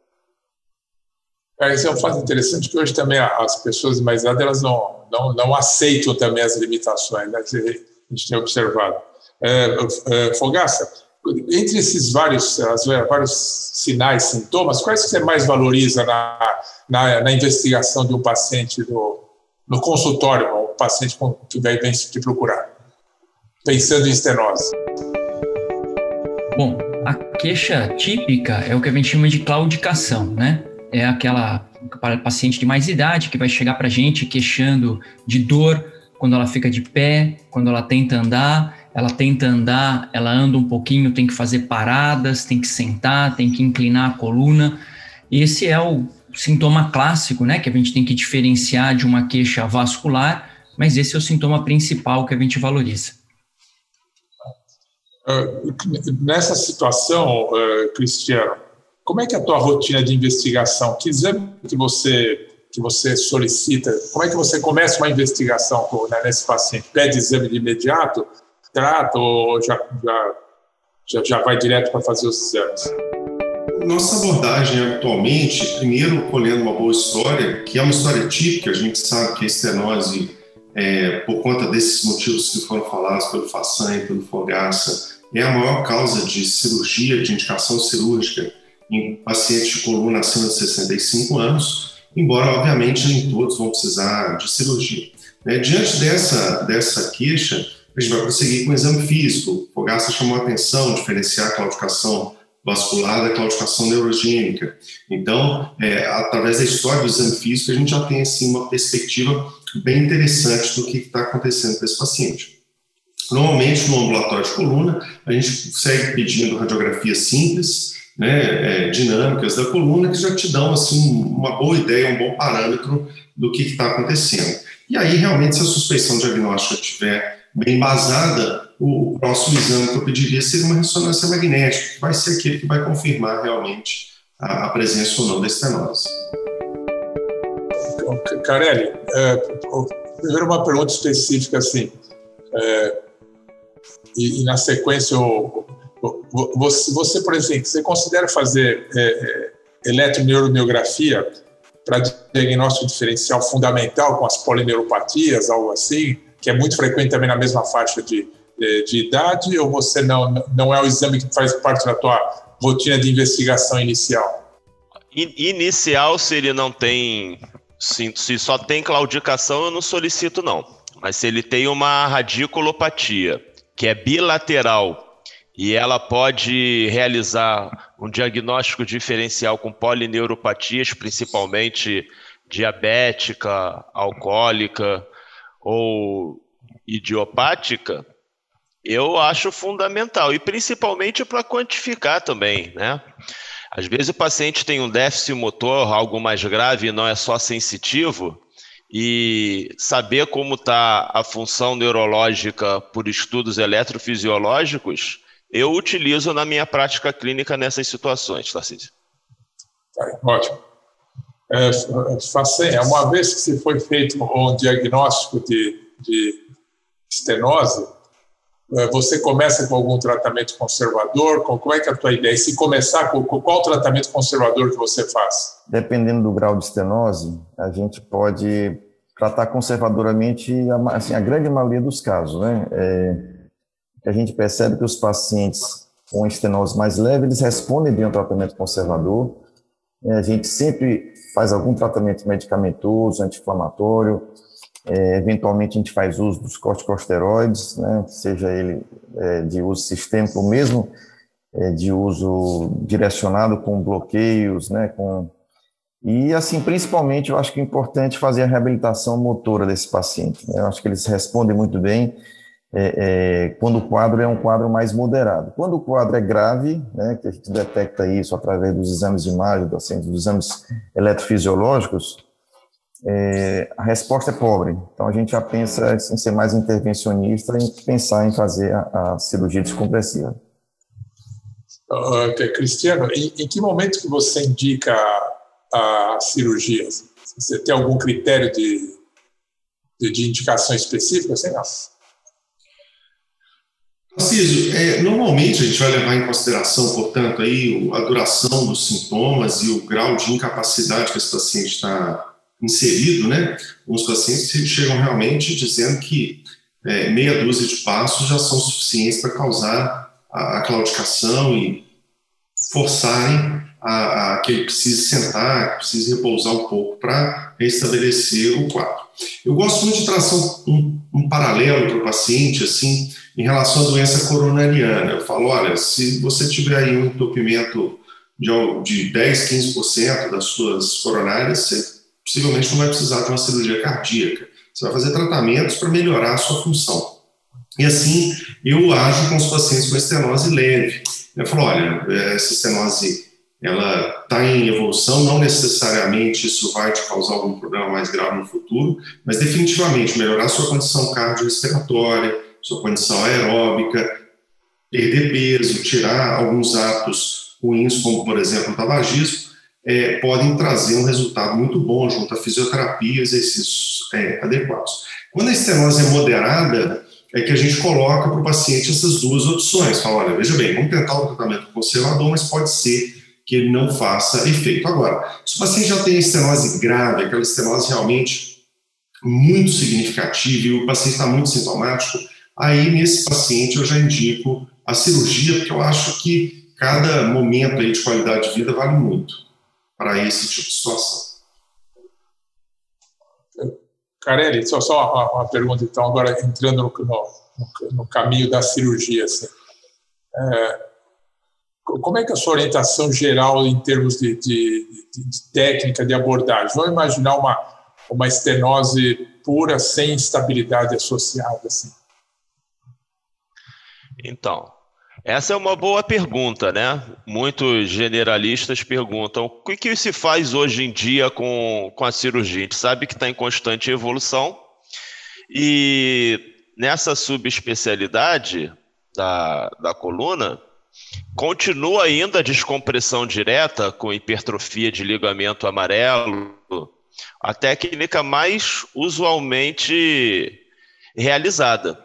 É, 1.60 1.74
isso 1.74 1.88
é 1.88 1.92
um 1.92 1.98
fato 1.98 2.20
interessante 2.20 2.70
que 2.70 2.80
hoje 2.80 2.94
também 2.94 3.20
as 3.20 3.62
pessoas 3.62 4.00
mais 4.00 4.22
idade 4.22 4.42
elas 4.42 4.62
não, 4.62 5.06
não, 5.12 5.34
não 5.34 5.54
aceitam 5.54 6.16
também 6.16 6.44
as 6.44 6.56
limitações 6.56 7.30
né, 7.30 7.40
a 7.40 7.44
gente 7.44 8.30
tem 8.30 8.38
observado. 8.38 8.96
É, 9.42 9.78
é, 10.08 10.34
Fogaça, 10.36 11.07
entre 11.50 11.80
esses 11.80 12.12
vários, 12.12 12.60
as, 12.60 12.86
vários 12.86 13.72
sinais, 13.74 14.24
sintomas, 14.24 14.82
quais 14.82 15.04
que 15.04 15.10
você 15.10 15.20
mais 15.20 15.46
valoriza 15.46 16.04
na, 16.04 16.40
na, 16.90 17.22
na 17.22 17.32
investigação 17.32 18.06
de 18.06 18.14
um 18.14 18.22
paciente 18.22 18.86
no, 18.90 19.20
no 19.68 19.82
consultório, 19.82 20.48
o 20.48 20.68
paciente 20.70 21.18
que 21.50 21.60
vem, 21.60 21.80
vem 21.80 21.92
te 21.92 22.20
procurar, 22.20 22.70
pensando 23.66 24.08
em 24.08 24.12
estenose? 24.12 24.72
Bom, 26.58 26.78
a 27.06 27.14
queixa 27.14 27.94
típica 27.98 28.54
é 28.68 28.76
o 28.76 28.82
que 28.82 28.90
a 28.90 28.92
gente 28.92 29.10
chama 29.10 29.30
de 29.30 29.40
claudicação, 29.40 30.26
né? 30.26 30.64
É 30.92 31.06
aquela 31.06 31.68
paciente 32.24 32.60
de 32.60 32.66
mais 32.66 32.88
idade 32.88 33.30
que 33.30 33.38
vai 33.38 33.48
chegar 33.48 33.76
para 33.76 33.88
a 33.88 33.90
gente 33.90 34.26
queixando 34.26 35.00
de 35.26 35.40
dor 35.40 35.84
quando 36.18 36.36
ela 36.36 36.48
fica 36.48 36.70
de 36.70 36.82
pé, 36.82 37.38
quando 37.50 37.70
ela 37.70 37.82
tenta 37.82 38.16
andar, 38.16 38.77
ela 38.98 39.12
tenta 39.12 39.46
andar, 39.46 40.10
ela 40.12 40.32
anda 40.32 40.58
um 40.58 40.68
pouquinho, 40.68 41.14
tem 41.14 41.28
que 41.28 41.34
fazer 41.34 41.68
paradas, 41.68 42.46
tem 42.46 42.60
que 42.60 42.68
sentar, 42.68 43.36
tem 43.36 43.52
que 43.52 43.62
inclinar 43.62 44.10
a 44.10 44.14
coluna. 44.18 44.80
Esse 45.32 45.68
é 45.68 45.80
o 45.80 46.08
sintoma 46.34 46.90
clássico, 46.90 47.46
né, 47.46 47.60
que 47.60 47.70
a 47.70 47.72
gente 47.72 47.94
tem 47.94 48.04
que 48.04 48.16
diferenciar 48.16 48.96
de 48.96 49.06
uma 49.06 49.28
queixa 49.28 49.68
vascular, 49.68 50.50
mas 50.76 50.98
esse 50.98 51.14
é 51.14 51.20
o 51.20 51.22
sintoma 51.22 51.64
principal 51.64 52.26
que 52.26 52.34
a 52.34 52.40
gente 52.40 52.58
valoriza. 52.58 53.12
Uh, 55.28 55.76
nessa 56.20 56.56
situação, 56.56 57.50
uh, 57.52 57.94
Cristiano, 57.94 58.56
como 59.04 59.22
é 59.22 59.28
que 59.28 59.36
é 59.36 59.38
a 59.38 59.44
tua 59.44 59.60
rotina 59.60 60.04
de 60.04 60.16
investigação? 60.16 60.98
Que 61.00 61.10
exame 61.10 61.48
que 61.68 61.78
você 61.78 62.48
que 62.72 62.82
você 62.82 63.16
solicita? 63.16 63.92
Como 64.12 64.26
é 64.26 64.30
que 64.30 64.36
você 64.36 64.60
começa 64.60 64.98
uma 64.98 65.10
investigação 65.10 65.88
né, 66.10 66.18
nesse 66.24 66.46
paciente? 66.46 66.90
Pede 66.92 67.18
exame 67.18 67.48
de 67.48 67.58
imediato? 67.58 68.26
Trata 68.78 69.18
ou 69.18 69.60
já, 69.60 69.76
já, 70.04 70.36
já, 71.08 71.24
já 71.24 71.42
vai 71.42 71.58
direto 71.58 71.92
para 71.92 72.00
fazer 72.02 72.28
os 72.28 72.54
exames? 72.54 72.94
Nossa 73.84 74.18
abordagem 74.18 74.96
atualmente, 74.96 75.66
primeiro 75.78 76.22
colhendo 76.30 76.62
uma 76.62 76.74
boa 76.74 76.92
história, 76.92 77.64
que 77.64 77.80
é 77.80 77.82
uma 77.82 77.92
história 77.92 78.28
típica, 78.28 78.70
a 78.70 78.74
gente 78.74 79.00
sabe 79.00 79.40
que 79.40 79.46
a 79.46 79.48
estenose, 79.48 80.38
é, 80.76 81.22
por 81.22 81.42
conta 81.42 81.72
desses 81.72 82.04
motivos 82.04 82.52
que 82.52 82.68
foram 82.68 82.84
falados 82.86 83.26
pelo 83.28 83.50
Façanha 83.50 83.98
e 83.98 84.06
pelo 84.06 84.22
Fogaça, 84.22 85.18
é 85.34 85.42
a 85.42 85.50
maior 85.50 85.84
causa 85.84 86.26
de 86.26 86.46
cirurgia, 86.46 87.24
de 87.24 87.34
indicação 87.34 87.80
cirúrgica 87.80 88.54
em 88.92 89.16
pacientes 89.16 89.70
de 89.70 89.82
coluna 89.82 90.20
acima 90.20 90.48
de 90.48 90.54
65 90.54 91.40
anos, 91.40 91.98
embora, 92.16 92.60
obviamente, 92.60 93.08
nem 93.08 93.30
todos 93.32 93.58
vão 93.58 93.70
precisar 93.70 94.38
de 94.38 94.50
cirurgia. 94.50 95.10
Né? 95.44 95.58
Diante 95.60 95.98
dessa, 95.98 96.64
dessa 96.64 97.12
queixa, 97.12 97.77
a 97.98 98.02
gente 98.02 98.12
vai 98.12 98.22
prosseguir 98.22 98.66
com 98.66 98.72
o 98.72 98.76
exame 98.76 99.08
físico. 99.08 99.52
O 99.52 99.70
Fogaça 99.74 100.12
chamou 100.12 100.38
a 100.38 100.42
atenção, 100.44 100.94
diferenciar 100.94 101.48
a 101.48 101.52
claudicação 101.52 102.38
vascular 102.64 103.24
da 103.24 103.34
claudicação 103.34 103.88
neurogênica. 103.88 104.78
Então, 105.10 105.74
é, 105.82 106.06
através 106.06 106.58
da 106.58 106.66
história 106.66 107.02
do 107.02 107.08
exame 107.08 107.38
físico, 107.38 107.72
a 107.72 107.76
gente 107.76 107.92
já 107.92 108.04
tem 108.06 108.22
assim, 108.22 108.50
uma 108.50 108.70
perspectiva 108.70 109.54
bem 109.84 110.04
interessante 110.04 110.76
do 110.80 110.86
que 110.86 110.98
está 110.98 111.22
acontecendo 111.22 111.80
com 111.80 111.86
esse 111.86 111.98
paciente. 111.98 112.58
Normalmente, 113.32 113.90
no 113.90 114.00
ambulatório 114.00 114.44
de 114.44 114.52
coluna, 114.52 115.00
a 115.26 115.32
gente 115.32 115.48
segue 115.48 116.14
pedindo 116.14 116.58
radiografias 116.58 117.20
simples, 117.20 117.96
né, 118.18 118.88
é, 118.88 118.90
dinâmicas 118.90 119.56
da 119.56 119.66
coluna, 119.66 120.10
que 120.10 120.18
já 120.18 120.36
te 120.36 120.52
dão 120.52 120.74
assim, 120.74 121.24
uma 121.24 121.58
boa 121.58 121.78
ideia, 121.78 122.10
um 122.10 122.18
bom 122.18 122.36
parâmetro 122.36 123.08
do 123.36 123.52
que 123.52 123.64
está 123.64 123.92
acontecendo. 123.92 124.60
E 124.90 124.98
aí, 124.98 125.16
realmente, 125.18 125.56
se 125.56 125.62
a 125.62 125.66
suspeição 125.66 126.18
diagnóstica 126.18 126.82
tiver 126.82 127.37
bem 127.58 127.78
embasada, 127.78 128.70
o 128.80 129.18
próximo 129.20 129.58
exame 129.58 129.88
que 129.88 129.96
eu 129.96 130.06
pediria 130.06 130.42
seria 130.42 130.68
uma 130.68 130.76
ressonância 130.76 131.28
magnética, 131.28 131.96
que 131.96 132.00
vai 132.00 132.14
ser 132.14 132.38
aquele 132.38 132.60
que 132.60 132.68
vai 132.68 132.86
confirmar 132.86 133.42
realmente 133.42 134.12
a, 134.40 134.68
a 134.68 134.70
presença 134.70 135.22
ou 135.22 135.28
não 135.28 135.42
da 135.42 135.48
estenose. 135.48 136.08
Carelli, 138.46 138.94
é, 139.16 139.38
primeiro 140.18 140.46
uma 140.46 140.64
pergunta 140.64 140.92
específica 140.92 141.58
assim, 141.58 141.92
é, 142.54 143.00
e, 144.16 144.42
e, 144.42 144.44
na 144.46 144.56
sequência 144.56 145.16
eu, 145.16 145.66
você, 146.56 146.94
você, 146.94 147.22
por 147.22 147.34
exemplo, 147.34 147.66
você 147.66 147.82
considera 147.82 148.28
fazer 148.28 148.88
é, 148.96 149.02
é, 149.02 149.52
eletroneuromiografia 149.90 151.28
para 151.84 152.00
diagnóstico 152.34 152.86
diferencial 152.86 153.42
fundamental 153.42 154.18
com 154.20 154.26
as 154.26 154.38
polineuropatias, 154.38 155.50
algo 155.50 155.72
assim, 155.72 156.18
que 156.42 156.50
é 156.50 156.54
muito 156.54 156.76
frequente 156.76 157.12
também 157.12 157.28
na 157.28 157.36
mesma 157.36 157.64
faixa 157.66 158.02
de, 158.02 158.28
de, 158.58 158.84
de 158.86 159.08
idade, 159.08 159.58
ou 159.58 159.70
você 159.70 160.02
não, 160.02 160.34
não 160.56 160.74
é 160.74 160.82
o 160.82 160.86
exame 160.86 161.20
que 161.20 161.34
faz 161.34 161.54
parte 161.54 161.86
da 161.86 161.96
tua 161.96 162.18
rotina 162.62 162.98
de 162.98 163.12
investigação 163.12 163.80
inicial? 163.80 164.44
Inicial, 165.16 166.20
se 166.20 166.36
ele 166.36 166.54
não 166.54 166.72
tem, 166.72 167.40
se 167.80 168.38
só 168.38 168.58
tem 168.58 168.84
claudicação, 168.84 169.66
eu 169.66 169.72
não 169.72 169.82
solicito 169.82 170.44
não. 170.44 170.66
Mas 171.02 171.16
se 171.16 171.28
ele 171.28 171.42
tem 171.42 171.68
uma 171.68 172.08
radiculopatia, 172.08 173.44
que 173.76 173.88
é 173.88 173.96
bilateral 173.96 175.24
e 175.58 175.74
ela 175.74 176.00
pode 176.00 176.88
realizar 176.90 177.92
um 178.00 178.10
diagnóstico 178.10 178.86
diferencial 178.86 179.58
com 179.58 179.72
polineuropatias, 179.72 180.94
principalmente 180.94 182.08
diabética, 182.48 183.84
alcoólica 183.94 185.06
ou 185.70 186.40
idiopática, 186.88 188.06
eu 188.86 189.18
acho 189.18 189.52
fundamental 189.52 190.34
e 190.34 190.40
principalmente 190.40 191.26
para 191.26 191.44
quantificar 191.44 192.22
também, 192.22 192.72
né? 192.74 193.04
Às 193.70 193.86
vezes 193.86 194.08
o 194.08 194.14
paciente 194.14 194.66
tem 194.66 194.80
um 194.80 194.90
déficit 194.90 195.34
motor, 195.34 195.94
algo 195.94 196.22
mais 196.22 196.42
grave, 196.42 196.94
não 196.94 197.06
é 197.06 197.16
só 197.16 197.38
sensitivo, 197.38 198.42
e 198.90 199.76
saber 199.78 200.28
como 200.28 200.56
está 200.56 201.12
a 201.14 201.22
função 201.22 201.76
neurológica 201.76 202.80
por 202.80 203.10
estudos 203.10 203.58
eletrofisiológicos 203.58 205.20
eu 205.52 205.74
utilizo 205.74 206.34
na 206.34 206.46
minha 206.46 206.66
prática 206.66 207.12
clínica 207.12 207.58
nessas 207.58 207.90
situações, 207.90 208.52
Tarcísio. 208.54 208.92
Tá, 209.94 210.20
ótimo. 210.24 210.64
É, 211.52 211.70
é, 211.70 212.82
uma 212.82 213.10
vez 213.10 213.34
que 213.34 213.40
se 213.40 213.60
foi 213.60 213.80
feito 213.80 214.22
um 214.22 214.56
diagnóstico 214.56 215.40
de, 215.40 215.80
de 216.00 216.34
estenose, 217.10 217.88
é, 218.76 218.88
você 218.88 219.20
começa 219.20 219.66
com 219.68 219.76
algum 219.76 219.98
tratamento 219.98 220.58
conservador? 220.58 221.44
Como 221.44 221.74
é 221.74 221.78
é 221.78 221.90
a 221.90 221.96
tua 221.96 222.12
ideia? 222.12 222.34
E 222.34 222.38
se 222.38 222.56
começar, 222.56 223.10
com 223.10 223.24
qual 223.24 223.62
tratamento 223.62 224.12
conservador 224.12 224.72
que 224.72 224.76
você 224.76 225.10
faz? 225.10 225.58
Dependendo 225.68 226.24
do 226.24 226.34
grau 226.34 226.58
de 226.58 226.66
estenose, 226.66 227.40
a 227.58 227.70
gente 227.72 228.02
pode 228.02 228.78
tratar 229.18 229.48
conservadoramente 229.48 230.54
assim, 230.92 231.16
a 231.16 231.20
grande 231.20 231.50
maioria 231.50 231.82
dos 231.82 232.02
casos, 232.02 232.42
né? 232.42 232.68
É, 232.72 233.38
a 234.06 234.12
gente 234.12 234.34
percebe 234.34 234.78
que 234.78 234.84
os 234.84 234.96
pacientes 234.96 235.88
com 236.12 236.26
estenose 236.26 236.78
mais 236.78 236.98
leve, 236.98 237.26
eles 237.26 237.42
respondem 237.42 237.94
bem 237.94 238.06
ao 238.06 238.12
tratamento 238.12 238.56
conservador. 238.56 239.36
É, 240.06 240.14
a 240.14 240.22
gente 240.22 240.48
sempre 240.48 241.14
faz 241.38 241.54
algum 241.54 241.76
tratamento 241.76 242.28
medicamentoso, 242.28 243.22
anti-inflamatório, 243.22 244.28
é, 244.88 245.20
eventualmente 245.20 245.78
a 245.78 245.80
gente 245.80 245.92
faz 245.92 246.18
uso 246.18 246.42
dos 246.42 246.58
corticosteroides, 246.58 247.78
né, 247.78 248.04
seja 248.08 248.52
ele 248.52 248.82
é, 249.16 249.42
de 249.44 249.62
uso 249.62 249.84
sistêmico 249.84 250.40
ou 250.40 250.50
mesmo 250.50 250.90
é, 251.54 251.74
de 251.74 251.94
uso 251.94 252.72
direcionado 252.82 253.62
com 253.62 253.84
bloqueios, 253.84 254.72
né, 254.72 254.88
com 254.88 255.30
e 256.04 256.34
assim 256.34 256.60
principalmente 256.60 257.30
eu 257.30 257.38
acho 257.38 257.54
que 257.54 257.60
é 257.60 257.64
importante 257.64 258.18
fazer 258.18 258.42
a 258.42 258.48
reabilitação 258.48 259.16
motora 259.16 259.68
desse 259.68 259.92
paciente. 259.92 260.50
Né, 260.50 260.60
eu 260.60 260.66
acho 260.66 260.82
que 260.82 260.88
eles 260.88 261.06
respondem 261.06 261.56
muito 261.56 261.78
bem 261.78 262.16
é, 262.74 263.46
é, 263.46 263.50
quando 263.60 263.78
o 263.78 263.88
quadro 263.88 264.22
é 264.22 264.28
um 264.28 264.38
quadro 264.38 264.70
mais 264.70 264.92
moderado. 264.92 265.54
Quando 265.56 265.76
o 265.76 265.82
quadro 265.82 266.16
é 266.16 266.22
grave, 266.22 266.84
né, 266.94 267.18
que 267.22 267.28
a 267.28 267.32
gente 267.32 267.52
detecta 267.52 268.08
isso 268.08 268.36
através 268.36 268.76
dos 268.76 268.92
exames 268.92 269.24
de 269.24 269.30
imagem, 269.30 269.68
dos 269.68 269.90
exames 269.92 270.66
eletrofisiológicos, 270.96 272.18
é, 273.06 273.70
a 273.78 273.84
resposta 273.84 274.32
é 274.32 274.34
pobre. 274.34 274.76
Então 274.94 275.08
a 275.08 275.12
gente 275.12 275.32
já 275.32 275.42
pensa 275.42 275.96
em 275.96 276.18
ser 276.18 276.32
mais 276.32 276.54
intervencionista 276.54 277.58
e 277.58 277.84
pensar 277.84 278.28
em 278.28 278.34
fazer 278.34 278.74
a, 278.74 279.14
a 279.14 279.20
cirurgia 279.20 279.62
descompressiva. 279.62 280.36
Uh, 281.90 282.54
Cristiano, 282.54 283.08
em, 283.14 283.34
em, 283.40 283.48
que 283.48 283.62
momento 283.62 284.02
que 284.02 284.10
você 284.10 284.44
indica 284.44 284.94
a, 285.74 286.16
a 286.16 286.20
cirurgia? 286.20 286.86
Você 287.38 287.60
tem 287.60 287.74
algum 287.74 287.98
critério 287.98 288.52
de, 288.52 288.94
de, 290.00 290.12
de 290.12 290.28
indicação 290.28 290.76
específica? 290.76 291.34
Assim. 291.34 291.50
Císio, 294.20 294.76
é, 294.76 295.02
normalmente 295.04 295.62
a 295.62 295.66
gente 295.66 295.78
vai 295.80 295.92
levar 295.92 296.16
em 296.16 296.26
consideração, 296.26 296.96
portanto, 296.96 297.42
aí 297.42 297.88
a 297.94 298.00
duração 298.00 298.66
dos 298.66 298.88
sintomas 298.88 299.62
e 299.62 299.70
o 299.70 299.82
grau 299.86 300.16
de 300.16 300.32
incapacidade 300.34 301.12
que 301.12 301.18
esse 301.20 301.32
paciente 301.32 301.68
está 301.68 302.34
inserido, 302.62 303.28
né? 303.28 303.56
Os 303.86 304.04
pacientes 304.04 304.50
chegam 304.68 304.98
realmente 304.98 305.56
dizendo 305.56 306.00
que 306.00 306.44
é, 306.84 307.10
meia 307.10 307.44
dúzia 307.44 307.68
de 307.68 307.78
passos 307.78 308.28
já 308.28 308.40
são 308.40 308.60
suficientes 308.60 309.22
para 309.22 309.32
causar 309.32 310.12
a, 310.32 310.58
a 310.58 310.62
claudicação 310.62 311.56
e 311.56 311.86
forçarem 312.72 313.67
a, 313.82 314.34
a, 314.34 314.38
que 314.40 314.64
precise 314.64 315.08
sentar, 315.08 315.72
que 315.72 315.78
precise 315.78 316.16
repousar 316.16 316.54
um 316.54 316.68
pouco 316.68 317.00
para 317.00 317.56
restabelecer 317.60 318.60
o 318.62 318.68
quadro. 318.68 319.08
Eu 319.46 319.56
gosto 319.56 319.86
muito 319.86 320.00
de 320.00 320.06
traçar 320.06 320.38
um, 320.68 321.00
um 321.14 321.30
paralelo 321.30 321.88
para 321.88 321.98
o 321.98 322.04
paciente, 322.04 322.64
assim, 322.64 323.12
em 323.38 323.44
relação 323.44 323.88
à 323.88 323.90
doença 323.90 324.28
coronariana. 324.28 325.12
Eu 325.12 325.26
falo, 325.26 325.48
olha, 325.48 325.76
se 325.76 326.20
você 326.20 326.48
tiver 326.48 326.78
aí 326.78 326.98
um 326.98 327.06
entupimento 327.06 328.00
de, 328.40 328.50
de 328.84 329.10
10, 329.12 329.50
15% 329.50 330.32
das 330.32 330.46
suas 330.46 330.98
coronárias, 330.98 331.60
você 331.60 331.84
possivelmente 332.26 332.70
não 332.70 332.78
vai 332.78 332.88
precisar 332.88 333.22
de 333.22 333.30
uma 333.30 333.38
cirurgia 333.38 333.82
cardíaca. 333.82 334.48
Você 334.74 334.86
vai 334.86 334.94
fazer 334.94 335.12
tratamentos 335.12 335.76
para 335.78 335.90
melhorar 335.90 336.34
a 336.34 336.38
sua 336.38 336.62
função. 336.62 337.18
E 337.80 337.86
assim, 337.86 338.36
eu 338.66 338.92
ajo 338.92 339.30
com 339.30 339.38
os 339.38 339.48
pacientes 339.48 339.90
com 339.90 339.98
estenose 339.98 340.54
leve. 340.54 341.04
Eu 341.36 341.46
falo, 341.46 341.64
olha, 341.64 342.06
essa 342.34 342.54
estenose 342.54 343.27
ela 343.62 344.22
está 344.22 344.44
em 344.44 344.68
evolução, 344.68 345.24
não 345.24 345.40
necessariamente 345.40 346.46
isso 346.46 346.72
vai 346.74 346.92
te 346.92 347.08
causar 347.08 347.36
algum 347.36 347.60
problema 347.60 347.90
mais 347.90 348.12
grave 348.12 348.38
no 348.38 348.46
futuro, 348.46 348.98
mas 349.26 349.40
definitivamente 349.40 350.18
melhorar 350.18 350.48
sua 350.48 350.70
condição 350.70 351.12
cardiorrespiratória, 351.14 352.38
sua 352.62 352.82
condição 352.82 353.24
aeróbica, 353.26 354.28
perder 354.92 355.32
peso, 355.32 355.82
tirar 355.82 356.40
alguns 356.40 356.76
hábitos 356.76 357.58
ruins, 357.62 358.02
como 358.02 358.24
por 358.24 358.38
exemplo 358.38 358.74
o 358.74 358.76
tabagismo, 358.76 359.48
é, 359.86 360.18
podem 360.20 360.56
trazer 360.56 360.98
um 360.98 361.06
resultado 361.06 361.58
muito 361.58 361.80
bom 361.80 362.10
junto 362.10 362.34
à 362.34 362.38
fisioterapia 362.38 363.16
e 363.16 363.22
exercícios 363.22 364.00
é, 364.14 364.44
adequados. 364.44 364.92
Quando 365.32 365.48
a 365.48 365.54
estenose 365.54 366.06
é 366.06 366.10
moderada, 366.10 367.06
é 367.34 367.42
que 367.42 367.52
a 367.52 367.56
gente 367.56 367.78
coloca 367.78 368.30
para 368.30 368.40
o 368.40 368.44
paciente 368.44 368.92
essas 368.92 369.22
duas 369.22 369.46
opções. 369.46 370.02
Fala, 370.02 370.26
olha, 370.26 370.36
veja 370.36 370.56
bem, 370.56 370.76
vamos 370.76 370.92
tentar 370.92 371.20
o 371.20 371.36
tratamento 371.36 371.72
conservador, 371.74 372.30
mas 372.30 372.44
pode 372.44 372.70
ser 372.70 373.27
que 373.48 373.56
ele 373.56 373.72
não 373.72 373.90
faça 373.90 374.48
efeito. 374.48 374.86
Agora, 374.86 375.42
se 375.46 375.56
o 375.56 375.60
paciente 375.60 375.88
já 375.88 376.04
tem 376.04 376.18
estenose 376.18 376.80
grave, 376.80 377.24
aquela 377.24 377.42
estenose 377.42 377.88
realmente 377.88 378.66
muito 379.24 379.72
significativa 379.72 380.68
e 380.68 380.74
o 380.74 380.86
paciente 380.86 381.14
está 381.14 381.26
muito 381.26 381.50
sintomático, 381.50 382.20
aí 382.58 382.92
nesse 382.92 383.24
paciente 383.24 383.78
eu 383.78 383.86
já 383.86 383.98
indico 383.98 384.68
a 384.86 384.94
cirurgia, 384.94 385.60
porque 385.60 385.72
eu 385.72 385.82
acho 385.82 386.22
que 386.22 386.70
cada 386.76 387.24
momento 387.30 387.80
aí 387.80 387.94
de 387.94 388.04
qualidade 388.04 388.50
de 388.50 388.56
vida 388.56 388.74
vale 388.74 388.98
muito 388.98 389.34
para 389.98 390.18
esse 390.20 390.48
tipo 390.50 390.68
de 390.68 390.74
situação. 390.74 391.28
Carelli, 394.22 394.68
só, 394.68 394.82
só 394.82 395.14
uma, 395.14 395.32
uma, 395.32 395.48
pergunta, 395.48 395.86
então, 395.86 396.06
agora 396.06 396.38
entrando 396.44 396.84
no, 396.84 397.06
no, 397.06 397.28
no 397.94 398.08
caminho 398.08 398.50
da 398.50 398.62
cirurgia. 398.62 399.24
Assim. 399.24 399.48
É, 400.36 400.87
como 401.88 402.18
é 402.18 402.26
que 402.26 402.32
é 402.32 402.34
a 402.34 402.38
sua 402.38 402.54
orientação 402.54 403.12
geral 403.12 403.66
em 403.66 403.80
termos 403.80 404.20
de, 404.20 404.36
de, 404.36 404.86
de 405.16 405.52
técnica 405.54 406.06
de 406.06 406.14
abordagem? 406.14 406.76
Vamos 406.76 406.92
imaginar 406.92 407.38
uma, 407.38 407.58
uma 408.10 408.28
estenose 408.28 409.16
pura 409.44 409.80
sem 409.80 410.14
instabilidade 410.14 410.96
associada. 410.96 411.62
Assim. 411.66 411.90
Então, 414.24 414.70
essa 415.24 415.54
é 415.54 415.56
uma 415.56 415.76
boa 415.76 416.04
pergunta, 416.04 416.74
né? 416.74 417.02
Muitos 417.26 417.90
generalistas 417.90 418.84
perguntam 418.84 419.46
o 419.46 419.64
que, 419.64 419.78
que 419.78 419.96
se 419.96 420.12
faz 420.12 420.54
hoje 420.54 420.84
em 420.84 420.92
dia 420.92 421.30
com, 421.30 421.92
com 421.96 422.04
a 422.04 422.12
cirurgia? 422.12 422.60
A 422.60 422.62
gente 422.64 422.76
sabe 422.76 423.08
que 423.08 423.14
está 423.14 423.30
em 423.30 423.34
constante 423.34 423.90
evolução 423.90 424.60
e 425.50 426.54
nessa 426.78 427.16
subespecialidade 427.16 428.74
da, 429.16 429.70
da 429.82 429.94
coluna, 429.94 430.62
Continua 431.36 432.06
ainda 432.06 432.40
a 432.40 432.44
descompressão 432.44 433.28
direta 433.28 433.92
com 433.92 434.12
hipertrofia 434.12 434.92
de 434.92 435.04
ligamento 435.04 435.68
amarelo, 435.68 436.58
a 437.42 437.54
técnica 437.54 438.24
mais 438.24 438.86
usualmente 438.96 440.60
realizada. 441.16 441.98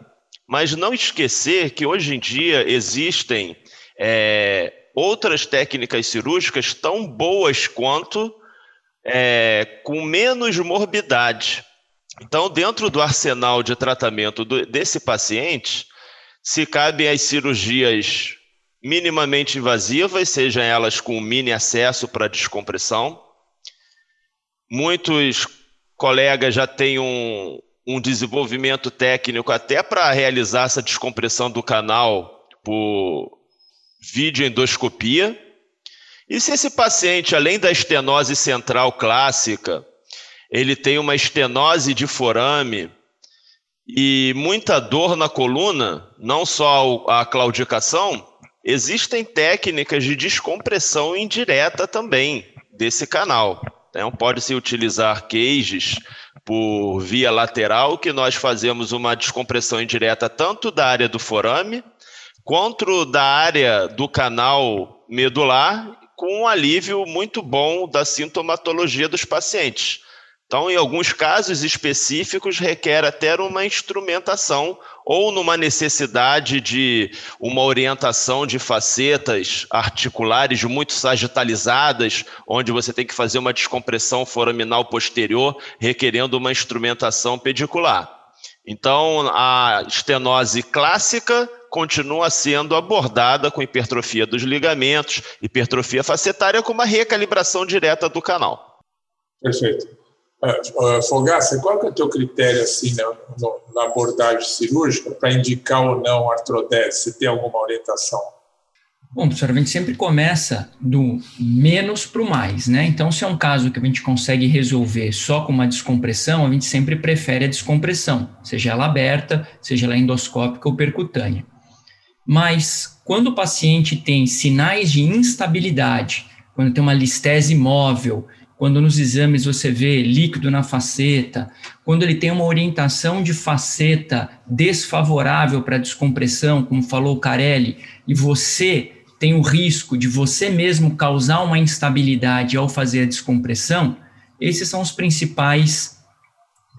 Mas 0.47 0.75
não 0.75 0.93
esquecer 0.93 1.71
que 1.71 1.85
hoje 1.85 2.15
em 2.15 2.19
dia 2.19 2.69
existem 2.69 3.55
é, 3.99 4.71
outras 4.93 5.45
técnicas 5.45 6.05
cirúrgicas 6.05 6.73
tão 6.73 7.07
boas 7.07 7.67
quanto, 7.67 8.33
é, 9.03 9.81
com 9.83 10.01
menos 10.01 10.57
morbidade. 10.59 11.63
Então, 12.21 12.49
dentro 12.49 12.89
do 12.89 13.01
arsenal 13.01 13.63
de 13.63 13.75
tratamento 13.75 14.45
do, 14.45 14.65
desse 14.65 14.99
paciente, 14.99 15.87
se 16.43 16.65
cabem 16.65 17.07
as 17.07 17.21
cirurgias 17.21 18.35
minimamente 18.83 19.57
invasivas, 19.57 20.29
sejam 20.29 20.61
elas 20.61 20.99
com 20.99 21.19
mini 21.21 21.53
acesso 21.53 22.07
para 22.07 22.27
descompressão. 22.27 23.21
Muitos 24.69 25.47
colegas 25.95 26.53
já 26.53 26.67
têm 26.67 26.99
um, 26.99 27.59
um 27.87 28.01
desenvolvimento 28.01 28.91
técnico 28.91 29.51
até 29.51 29.81
para 29.81 30.11
realizar 30.11 30.65
essa 30.65 30.81
descompressão 30.81 31.49
do 31.49 31.63
canal 31.63 32.45
por 32.63 33.39
videoendoscopia. 34.13 35.39
E 36.29 36.41
se 36.41 36.51
esse 36.51 36.71
paciente, 36.71 37.35
além 37.35 37.57
da 37.57 37.71
estenose 37.71 38.35
central 38.35 38.91
clássica, 38.93 39.85
ele 40.51 40.75
tem 40.75 40.97
uma 40.97 41.15
estenose 41.15 41.93
de 41.93 42.05
forame 42.05 42.91
e 43.87 44.33
muita 44.35 44.79
dor 44.79 45.15
na 45.15 45.29
coluna, 45.29 46.09
não 46.17 46.45
só 46.45 47.05
a 47.07 47.25
claudicação, 47.25 48.32
existem 48.63 49.23
técnicas 49.23 50.03
de 50.03 50.15
descompressão 50.15 51.15
indireta 51.15 51.87
também 51.87 52.45
desse 52.71 53.05
canal. 53.05 53.61
Então, 53.89 54.11
pode-se 54.11 54.55
utilizar 54.55 55.27
cages 55.27 55.99
por 56.43 56.99
via 56.99 57.29
lateral, 57.29 57.97
que 57.97 58.11
nós 58.11 58.35
fazemos 58.35 58.91
uma 58.91 59.15
descompressão 59.15 59.81
indireta 59.81 60.27
tanto 60.27 60.71
da 60.71 60.87
área 60.87 61.07
do 61.07 61.19
forame, 61.19 61.83
quanto 62.43 63.05
da 63.05 63.23
área 63.23 63.87
do 63.87 64.09
canal 64.09 65.05
medular, 65.07 65.99
com 66.15 66.41
um 66.41 66.47
alívio 66.47 67.05
muito 67.05 67.41
bom 67.41 67.87
da 67.87 68.03
sintomatologia 68.03 69.07
dos 69.07 69.25
pacientes. 69.25 70.02
Então, 70.53 70.69
em 70.69 70.75
alguns 70.75 71.11
casos 71.11 71.63
específicos, 71.63 72.59
requer 72.59 73.03
até 73.03 73.33
uma 73.41 73.65
instrumentação 73.65 74.77
ou 75.03 75.31
numa 75.31 75.57
necessidade 75.57 76.61
de 76.61 77.09
uma 77.39 77.63
orientação 77.63 78.45
de 78.45 78.59
facetas 78.59 79.65
articulares 79.71 80.63
muito 80.63 80.93
sagitalizadas, 80.93 82.23
onde 82.47 82.71
você 82.71 82.93
tem 82.93 83.03
que 83.03 83.15
fazer 83.15 83.39
uma 83.39 83.51
descompressão 83.51 84.27
foraminal 84.27 84.85
posterior, 84.85 85.57
requerendo 85.79 86.37
uma 86.37 86.51
instrumentação 86.51 87.39
pedicular. 87.39 88.15
Então, 88.63 89.27
a 89.33 89.83
estenose 89.87 90.61
clássica 90.61 91.49
continua 91.71 92.29
sendo 92.29 92.75
abordada 92.75 93.49
com 93.49 93.63
hipertrofia 93.63 94.27
dos 94.27 94.43
ligamentos, 94.43 95.23
hipertrofia 95.41 96.03
facetária, 96.03 96.61
com 96.61 96.73
uma 96.73 96.85
recalibração 96.85 97.65
direta 97.65 98.07
do 98.07 98.21
canal. 98.21 98.77
Perfeito. 99.41 100.02
Uh, 100.43 101.01
Fogaça, 101.07 101.57
qual 101.61 101.79
que 101.79 101.85
é 101.85 101.89
o 101.89 101.93
teu 101.93 102.09
critério 102.09 102.61
assim 102.61 102.93
na, 102.95 103.05
na 103.73 103.85
abordagem 103.85 104.45
cirúrgica 104.45 105.11
para 105.11 105.31
indicar 105.31 105.81
ou 105.81 106.01
não 106.01 106.29
artrodese? 106.29 106.99
Você 106.99 107.13
tem 107.13 107.29
alguma 107.29 107.59
orientação? 107.59 108.19
Bom, 109.15 109.27
professor, 109.27 109.51
a 109.51 109.53
gente 109.53 109.69
sempre 109.69 109.95
começa 109.95 110.71
do 110.81 111.19
menos 111.39 112.05
para 112.05 112.21
o 112.21 112.29
mais, 112.29 112.67
né? 112.67 112.83
Então, 112.83 113.11
se 113.11 113.23
é 113.23 113.27
um 113.27 113.37
caso 113.37 113.71
que 113.71 113.79
a 113.79 113.83
gente 113.83 114.01
consegue 114.01 114.47
resolver 114.47 115.13
só 115.13 115.41
com 115.41 115.53
uma 115.53 115.67
descompressão, 115.67 116.45
a 116.45 116.51
gente 116.51 116.65
sempre 116.65 116.95
prefere 116.95 117.45
a 117.45 117.47
descompressão, 117.47 118.27
seja 118.43 118.71
ela 118.71 118.85
aberta, 118.85 119.47
seja 119.61 119.85
ela 119.85 119.95
endoscópica 119.95 120.67
ou 120.67 120.75
percutânea. 120.75 121.45
Mas, 122.25 122.99
quando 123.05 123.27
o 123.27 123.35
paciente 123.35 123.95
tem 123.95 124.25
sinais 124.25 124.91
de 124.91 125.03
instabilidade, 125.03 126.25
quando 126.55 126.73
tem 126.73 126.81
uma 126.81 126.93
listese 126.93 127.53
móvel, 127.53 128.27
quando 128.57 128.79
nos 128.79 128.99
exames 128.99 129.45
você 129.45 129.71
vê 129.71 130.01
líquido 130.03 130.49
na 130.49 130.63
faceta, 130.63 131.51
quando 131.83 132.03
ele 132.03 132.15
tem 132.15 132.31
uma 132.31 132.45
orientação 132.45 133.21
de 133.21 133.33
faceta 133.33 134.29
desfavorável 134.47 135.61
para 135.63 135.77
descompressão, 135.77 136.63
como 136.63 136.83
falou 136.83 137.15
o 137.15 137.19
Carelli, 137.19 137.77
e 138.07 138.13
você 138.13 138.91
tem 139.19 139.33
o 139.33 139.41
risco 139.41 139.97
de 139.97 140.07
você 140.07 140.49
mesmo 140.49 140.95
causar 140.95 141.41
uma 141.41 141.57
instabilidade 141.57 142.57
ao 142.57 142.69
fazer 142.69 143.03
a 143.03 143.05
descompressão, 143.05 143.97
esses 144.39 144.67
são 144.67 144.81
os 144.81 144.91
principais 144.91 145.97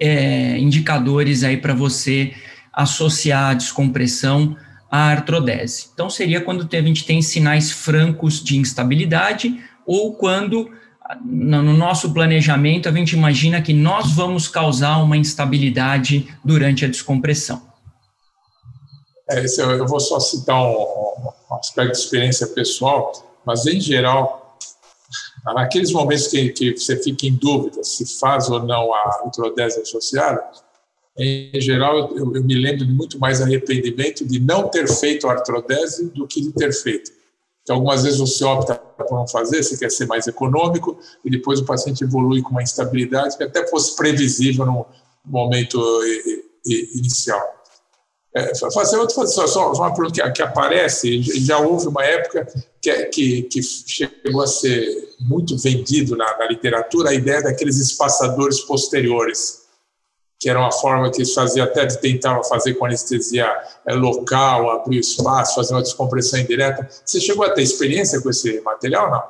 é, 0.00 0.58
indicadores 0.58 1.42
aí 1.42 1.56
para 1.56 1.74
você 1.74 2.34
associar 2.72 3.50
a 3.50 3.54
descompressão 3.54 4.56
à 4.90 5.08
artrodese. 5.08 5.88
Então, 5.92 6.10
seria 6.10 6.40
quando 6.40 6.68
a 6.70 6.82
gente 6.82 7.04
tem 7.04 7.22
sinais 7.22 7.70
francos 7.70 8.42
de 8.42 8.58
instabilidade 8.58 9.60
ou 9.86 10.14
quando 10.14 10.70
no 11.24 11.74
nosso 11.74 12.12
planejamento, 12.12 12.88
a 12.88 12.92
gente 12.92 13.14
imagina 13.14 13.60
que 13.60 13.74
nós 13.74 14.12
vamos 14.12 14.48
causar 14.48 14.98
uma 15.02 15.16
instabilidade 15.16 16.34
durante 16.42 16.84
a 16.84 16.88
descompressão. 16.88 17.62
É, 19.30 19.44
eu 19.58 19.86
vou 19.86 20.00
só 20.00 20.18
citar 20.20 20.62
um, 20.62 21.32
aspecto 21.58 21.92
de 21.92 21.98
experiência 21.98 22.46
pessoal, 22.48 23.12
mas 23.44 23.66
em 23.66 23.80
geral, 23.80 24.58
naqueles 25.44 25.92
momentos 25.92 26.26
que, 26.28 26.50
que 26.50 26.76
você 26.76 26.96
fica 27.02 27.26
em 27.26 27.34
dúvida 27.34 27.82
se 27.84 28.18
faz 28.18 28.48
ou 28.48 28.62
não 28.62 28.92
a 28.94 28.98
artrodese 29.24 29.80
associada, 29.80 30.42
em 31.16 31.60
geral, 31.60 32.16
eu, 32.16 32.34
eu 32.34 32.42
me 32.42 32.54
lembro 32.54 32.84
de 32.84 32.92
muito 32.92 33.18
mais 33.18 33.40
arrependimento 33.40 34.26
de 34.26 34.40
não 34.40 34.68
ter 34.68 34.88
feito 34.88 35.28
a 35.28 35.32
artrodese 35.32 36.10
do 36.10 36.26
que 36.26 36.40
de 36.40 36.52
ter 36.52 36.72
feito. 36.72 37.12
Então, 37.64 37.76
algumas 37.76 38.02
vezes 38.02 38.20
você 38.20 38.44
opta 38.44 38.74
por 38.74 39.10
não 39.16 39.26
fazer, 39.26 39.62
você 39.62 39.76
quer 39.76 39.90
ser 39.90 40.06
mais 40.06 40.26
econômico, 40.26 40.98
e 41.24 41.30
depois 41.30 41.58
o 41.58 41.64
paciente 41.64 42.04
evolui 42.04 42.42
com 42.42 42.50
uma 42.50 42.62
instabilidade 42.62 43.36
que 43.38 43.42
até 43.42 43.66
fosse 43.66 43.96
previsível 43.96 44.66
no 44.66 44.86
momento 45.24 45.82
inicial. 46.66 47.42
É, 48.36 48.52
fazer 48.72 48.98
outra, 48.98 49.26
só, 49.26 49.46
só 49.46 49.72
uma 49.72 49.94
pergunta 49.94 50.20
que, 50.20 50.30
que, 50.32 50.42
aparece, 50.42 51.22
já 51.22 51.58
houve 51.58 51.86
uma 51.86 52.04
época 52.04 52.46
que, 52.82 52.92
que, 53.06 53.42
que 53.44 53.62
chegou 53.62 54.42
a 54.42 54.46
ser 54.46 55.14
muito 55.20 55.56
vendido 55.56 56.16
na, 56.16 56.36
na 56.36 56.46
literatura 56.48 57.10
a 57.10 57.14
ideia 57.14 57.42
daqueles 57.42 57.78
espaçadores 57.78 58.60
posteriores 58.60 59.63
que 60.44 60.50
era 60.50 60.60
uma 60.60 60.70
forma 60.70 61.10
que 61.10 61.22
eles 61.22 61.32
faziam 61.32 61.64
até 61.64 61.86
de 61.86 61.98
tentar 61.98 62.38
fazer 62.42 62.74
com 62.74 62.84
anestesia 62.84 63.50
é, 63.86 63.94
local, 63.94 64.72
abrir 64.72 64.98
espaço, 64.98 65.54
fazer 65.54 65.72
uma 65.72 65.80
descompressão 65.80 66.38
indireta. 66.38 66.86
Você 67.02 67.18
chegou 67.18 67.46
a 67.46 67.50
ter 67.50 67.62
experiência 67.62 68.20
com 68.20 68.28
esse 68.28 68.60
material, 68.60 69.10
não? 69.10 69.22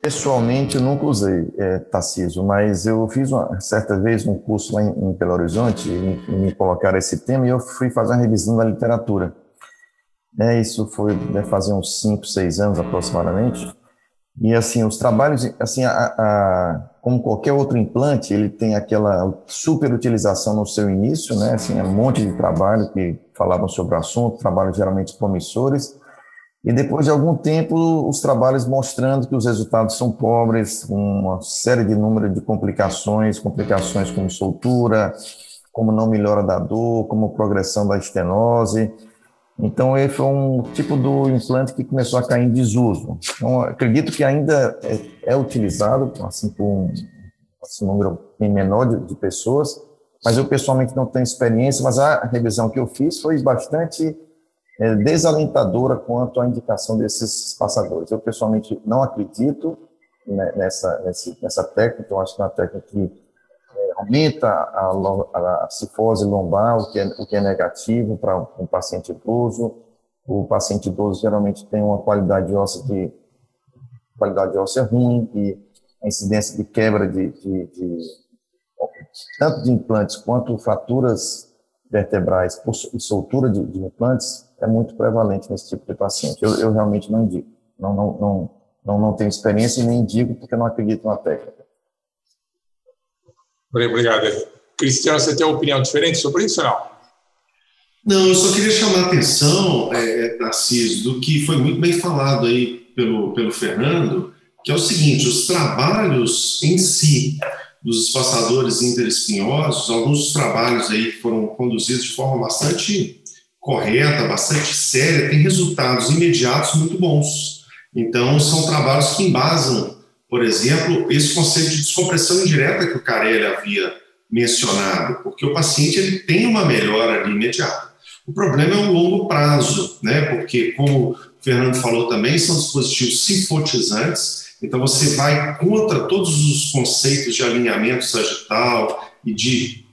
Pessoalmente, 0.00 0.76
eu 0.76 0.82
nunca 0.82 1.04
usei 1.04 1.52
é, 1.58 1.78
Tarcísio, 1.78 2.42
mas 2.42 2.86
eu 2.86 3.06
fiz 3.10 3.30
uma 3.30 3.60
certa 3.60 4.00
vez 4.00 4.26
um 4.26 4.38
curso 4.38 4.74
lá 4.74 4.82
em, 4.82 4.92
em 4.92 5.12
Belo 5.12 5.34
Horizonte 5.34 5.90
e, 5.90 6.32
me 6.32 6.54
colocaram 6.54 6.96
esse 6.96 7.26
tema 7.26 7.46
e 7.46 7.50
eu 7.50 7.60
fui 7.60 7.90
fazer 7.90 8.14
uma 8.14 8.22
revisão 8.22 8.56
da 8.56 8.64
literatura. 8.64 9.36
É, 10.40 10.58
isso 10.58 10.86
foi 10.86 11.14
fazer 11.50 11.74
uns 11.74 12.00
5, 12.00 12.24
6 12.24 12.60
anos 12.60 12.78
aproximadamente. 12.78 13.76
E 14.40 14.54
assim, 14.54 14.84
os 14.84 14.98
trabalhos, 14.98 15.52
assim, 15.58 15.84
a, 15.84 15.90
a, 15.90 16.80
como 17.02 17.20
qualquer 17.20 17.52
outro 17.52 17.76
implante, 17.76 18.32
ele 18.32 18.48
tem 18.48 18.76
aquela 18.76 19.34
super 19.46 19.92
utilização 19.92 20.54
no 20.54 20.64
seu 20.64 20.88
início, 20.88 21.36
né? 21.36 21.54
Assim, 21.54 21.78
é 21.78 21.82
um 21.82 21.92
monte 21.92 22.24
de 22.24 22.32
trabalho 22.36 22.88
que 22.92 23.18
falavam 23.34 23.66
sobre 23.66 23.96
o 23.96 23.98
assunto, 23.98 24.38
trabalhos 24.38 24.76
geralmente 24.76 25.16
promissores. 25.16 25.98
E 26.64 26.72
depois 26.72 27.06
de 27.06 27.10
algum 27.10 27.34
tempo, 27.34 28.08
os 28.08 28.20
trabalhos 28.20 28.66
mostrando 28.66 29.26
que 29.26 29.34
os 29.34 29.46
resultados 29.46 29.96
são 29.96 30.12
pobres, 30.12 30.84
uma 30.88 31.40
série 31.40 31.84
de 31.84 31.94
número 31.94 32.28
de 32.28 32.40
complicações, 32.40 33.38
complicações 33.38 34.10
como 34.10 34.30
soltura, 34.30 35.14
como 35.72 35.92
não 35.92 36.08
melhora 36.08 36.42
da 36.42 36.58
dor, 36.58 37.06
como 37.06 37.34
progressão 37.34 37.86
da 37.86 37.96
estenose. 37.96 38.92
Então, 39.60 39.98
esse 39.98 40.14
foi 40.14 40.26
um 40.26 40.62
tipo 40.72 40.96
do 40.96 41.28
implante 41.28 41.74
que 41.74 41.82
começou 41.82 42.18
a 42.18 42.26
cair 42.26 42.44
em 42.44 42.52
desuso. 42.52 43.18
Então, 43.36 43.60
acredito 43.62 44.12
que 44.12 44.22
ainda 44.22 44.78
é, 44.84 45.32
é 45.32 45.36
utilizado, 45.36 46.12
assim, 46.24 46.50
por 46.50 46.64
um, 46.64 46.92
assim, 47.62 47.84
um 47.84 47.88
número 47.88 48.18
menor 48.38 48.84
de, 48.84 49.06
de, 49.06 49.16
pessoas, 49.16 49.80
mas 50.24 50.38
eu 50.38 50.44
pessoalmente 50.44 50.94
não 50.94 51.06
tenho 51.06 51.24
experiência, 51.24 51.82
mas 51.82 51.98
a 51.98 52.24
revisão 52.26 52.70
que 52.70 52.78
eu 52.78 52.86
fiz 52.86 53.20
foi 53.20 53.42
bastante 53.42 54.16
é, 54.80 54.94
desalentadora 54.94 55.96
quanto 55.96 56.40
à 56.40 56.46
indicação 56.46 56.96
desses 56.96 57.54
passadores. 57.58 58.12
Eu 58.12 58.20
pessoalmente 58.20 58.80
não 58.86 59.02
acredito 59.02 59.76
nessa, 60.56 61.02
nessa 61.42 61.64
técnica, 61.64 62.02
então 62.04 62.20
acho 62.20 62.36
que 62.36 62.42
é 62.42 62.44
uma 62.44 62.50
técnica 62.50 62.86
que 62.86 63.27
aumenta 63.98 64.48
a, 64.48 65.64
a 65.64 65.68
cifose 65.70 66.24
lombar, 66.24 66.78
o 66.78 66.92
que 66.92 67.00
é, 67.00 67.06
o 67.18 67.26
que 67.26 67.34
é 67.34 67.40
negativo 67.40 68.16
para 68.16 68.38
um 68.58 68.66
paciente 68.66 69.10
idoso. 69.10 69.82
O 70.24 70.44
paciente 70.44 70.88
idoso 70.88 71.20
geralmente 71.20 71.66
tem 71.66 71.82
uma 71.82 71.98
qualidade 71.98 72.54
óssea 72.54 72.84
de 72.84 73.12
qualidade 74.16 74.56
óssea 74.56 74.84
ruim 74.84 75.28
e 75.34 75.58
a 76.02 76.06
incidência 76.06 76.56
de 76.56 76.64
quebra 76.64 77.08
de, 77.08 77.30
de, 77.30 77.66
de 77.66 77.98
tanto 79.38 79.62
de 79.62 79.72
implantes 79.72 80.16
quanto 80.16 80.56
fraturas 80.58 81.52
vertebrais 81.90 82.60
e 82.94 83.00
soltura 83.00 83.50
de, 83.50 83.64
de, 83.64 83.80
implantes 83.80 84.46
é 84.60 84.66
muito 84.66 84.94
prevalente 84.94 85.50
nesse 85.50 85.70
tipo 85.70 85.86
de 85.90 85.96
paciente. 85.96 86.42
Eu, 86.42 86.54
eu 86.60 86.72
realmente 86.72 87.10
não 87.10 87.24
indico. 87.24 87.48
Não, 87.78 87.94
não, 87.94 88.12
não, 88.18 88.50
não, 88.84 88.98
não 88.98 89.12
tenho 89.14 89.28
experiência 89.28 89.80
e 89.80 89.86
nem 89.86 90.00
indico 90.00 90.34
porque 90.34 90.54
não 90.54 90.66
acredito 90.66 91.06
na 91.06 91.16
técnica. 91.16 91.57
Obrigado. 93.72 94.26
Cristiano, 94.76 95.18
você 95.18 95.36
tem 95.36 95.44
uma 95.46 95.56
opinião 95.56 95.82
diferente 95.82 96.18
sobre 96.18 96.44
isso 96.44 96.60
ou 96.60 96.66
não? 96.66 96.88
Não, 98.06 98.28
eu 98.28 98.34
só 98.34 98.52
queria 98.54 98.70
chamar 98.70 99.00
a 99.00 99.06
atenção, 99.06 99.92
é, 99.92 100.28
Tarcísio, 100.38 101.04
do 101.04 101.20
que 101.20 101.44
foi 101.44 101.56
muito 101.56 101.80
bem 101.80 101.92
falado 101.92 102.46
aí 102.46 102.86
pelo, 102.96 103.34
pelo 103.34 103.52
Fernando, 103.52 104.32
que 104.64 104.72
é 104.72 104.74
o 104.74 104.78
seguinte, 104.78 105.28
os 105.28 105.46
trabalhos 105.46 106.62
em 106.62 106.78
si 106.78 107.38
dos 107.82 108.06
espaçadores 108.06 108.82
interespinhosos, 108.82 109.90
alguns 109.90 110.32
trabalhos 110.32 110.90
aí 110.90 111.12
foram 111.12 111.48
conduzidos 111.48 112.04
de 112.04 112.12
forma 112.12 112.42
bastante 112.42 113.22
correta, 113.60 114.26
bastante 114.26 114.74
séria, 114.74 115.28
têm 115.28 115.42
resultados 115.42 116.10
imediatos 116.10 116.74
muito 116.74 116.98
bons. 116.98 117.64
Então, 117.94 118.40
são 118.40 118.66
trabalhos 118.66 119.10
que 119.10 119.24
embasam, 119.24 119.97
por 120.28 120.44
exemplo, 120.44 121.10
esse 121.10 121.34
conceito 121.34 121.70
de 121.70 121.78
descompressão 121.78 122.42
indireta 122.42 122.86
que 122.86 122.96
o 122.96 123.02
Carelli 123.02 123.46
havia 123.46 123.94
mencionado, 124.30 125.22
porque 125.22 125.46
o 125.46 125.54
paciente 125.54 125.98
ele 125.98 126.18
tem 126.20 126.46
uma 126.46 126.64
melhora 126.64 127.22
ali 127.22 127.32
imediata. 127.32 127.88
O 128.26 128.32
problema 128.32 128.74
é 128.74 128.78
o 128.78 128.92
longo 128.92 129.26
prazo, 129.26 129.98
né? 130.02 130.20
Porque, 130.36 130.72
como 130.72 131.12
o 131.12 131.16
Fernando 131.40 131.76
falou 131.76 132.08
também, 132.08 132.38
são 132.38 132.56
dispositivos 132.56 133.24
simpotizantes, 133.24 134.48
então 134.62 134.80
você 134.80 135.16
vai 135.16 135.56
contra 135.58 136.00
todos 136.00 136.30
os 136.30 136.72
conceitos 136.72 137.34
de 137.34 137.42
alinhamento 137.42 138.04
sagital 138.04 139.10
e 139.24 139.32
de, 139.32 139.86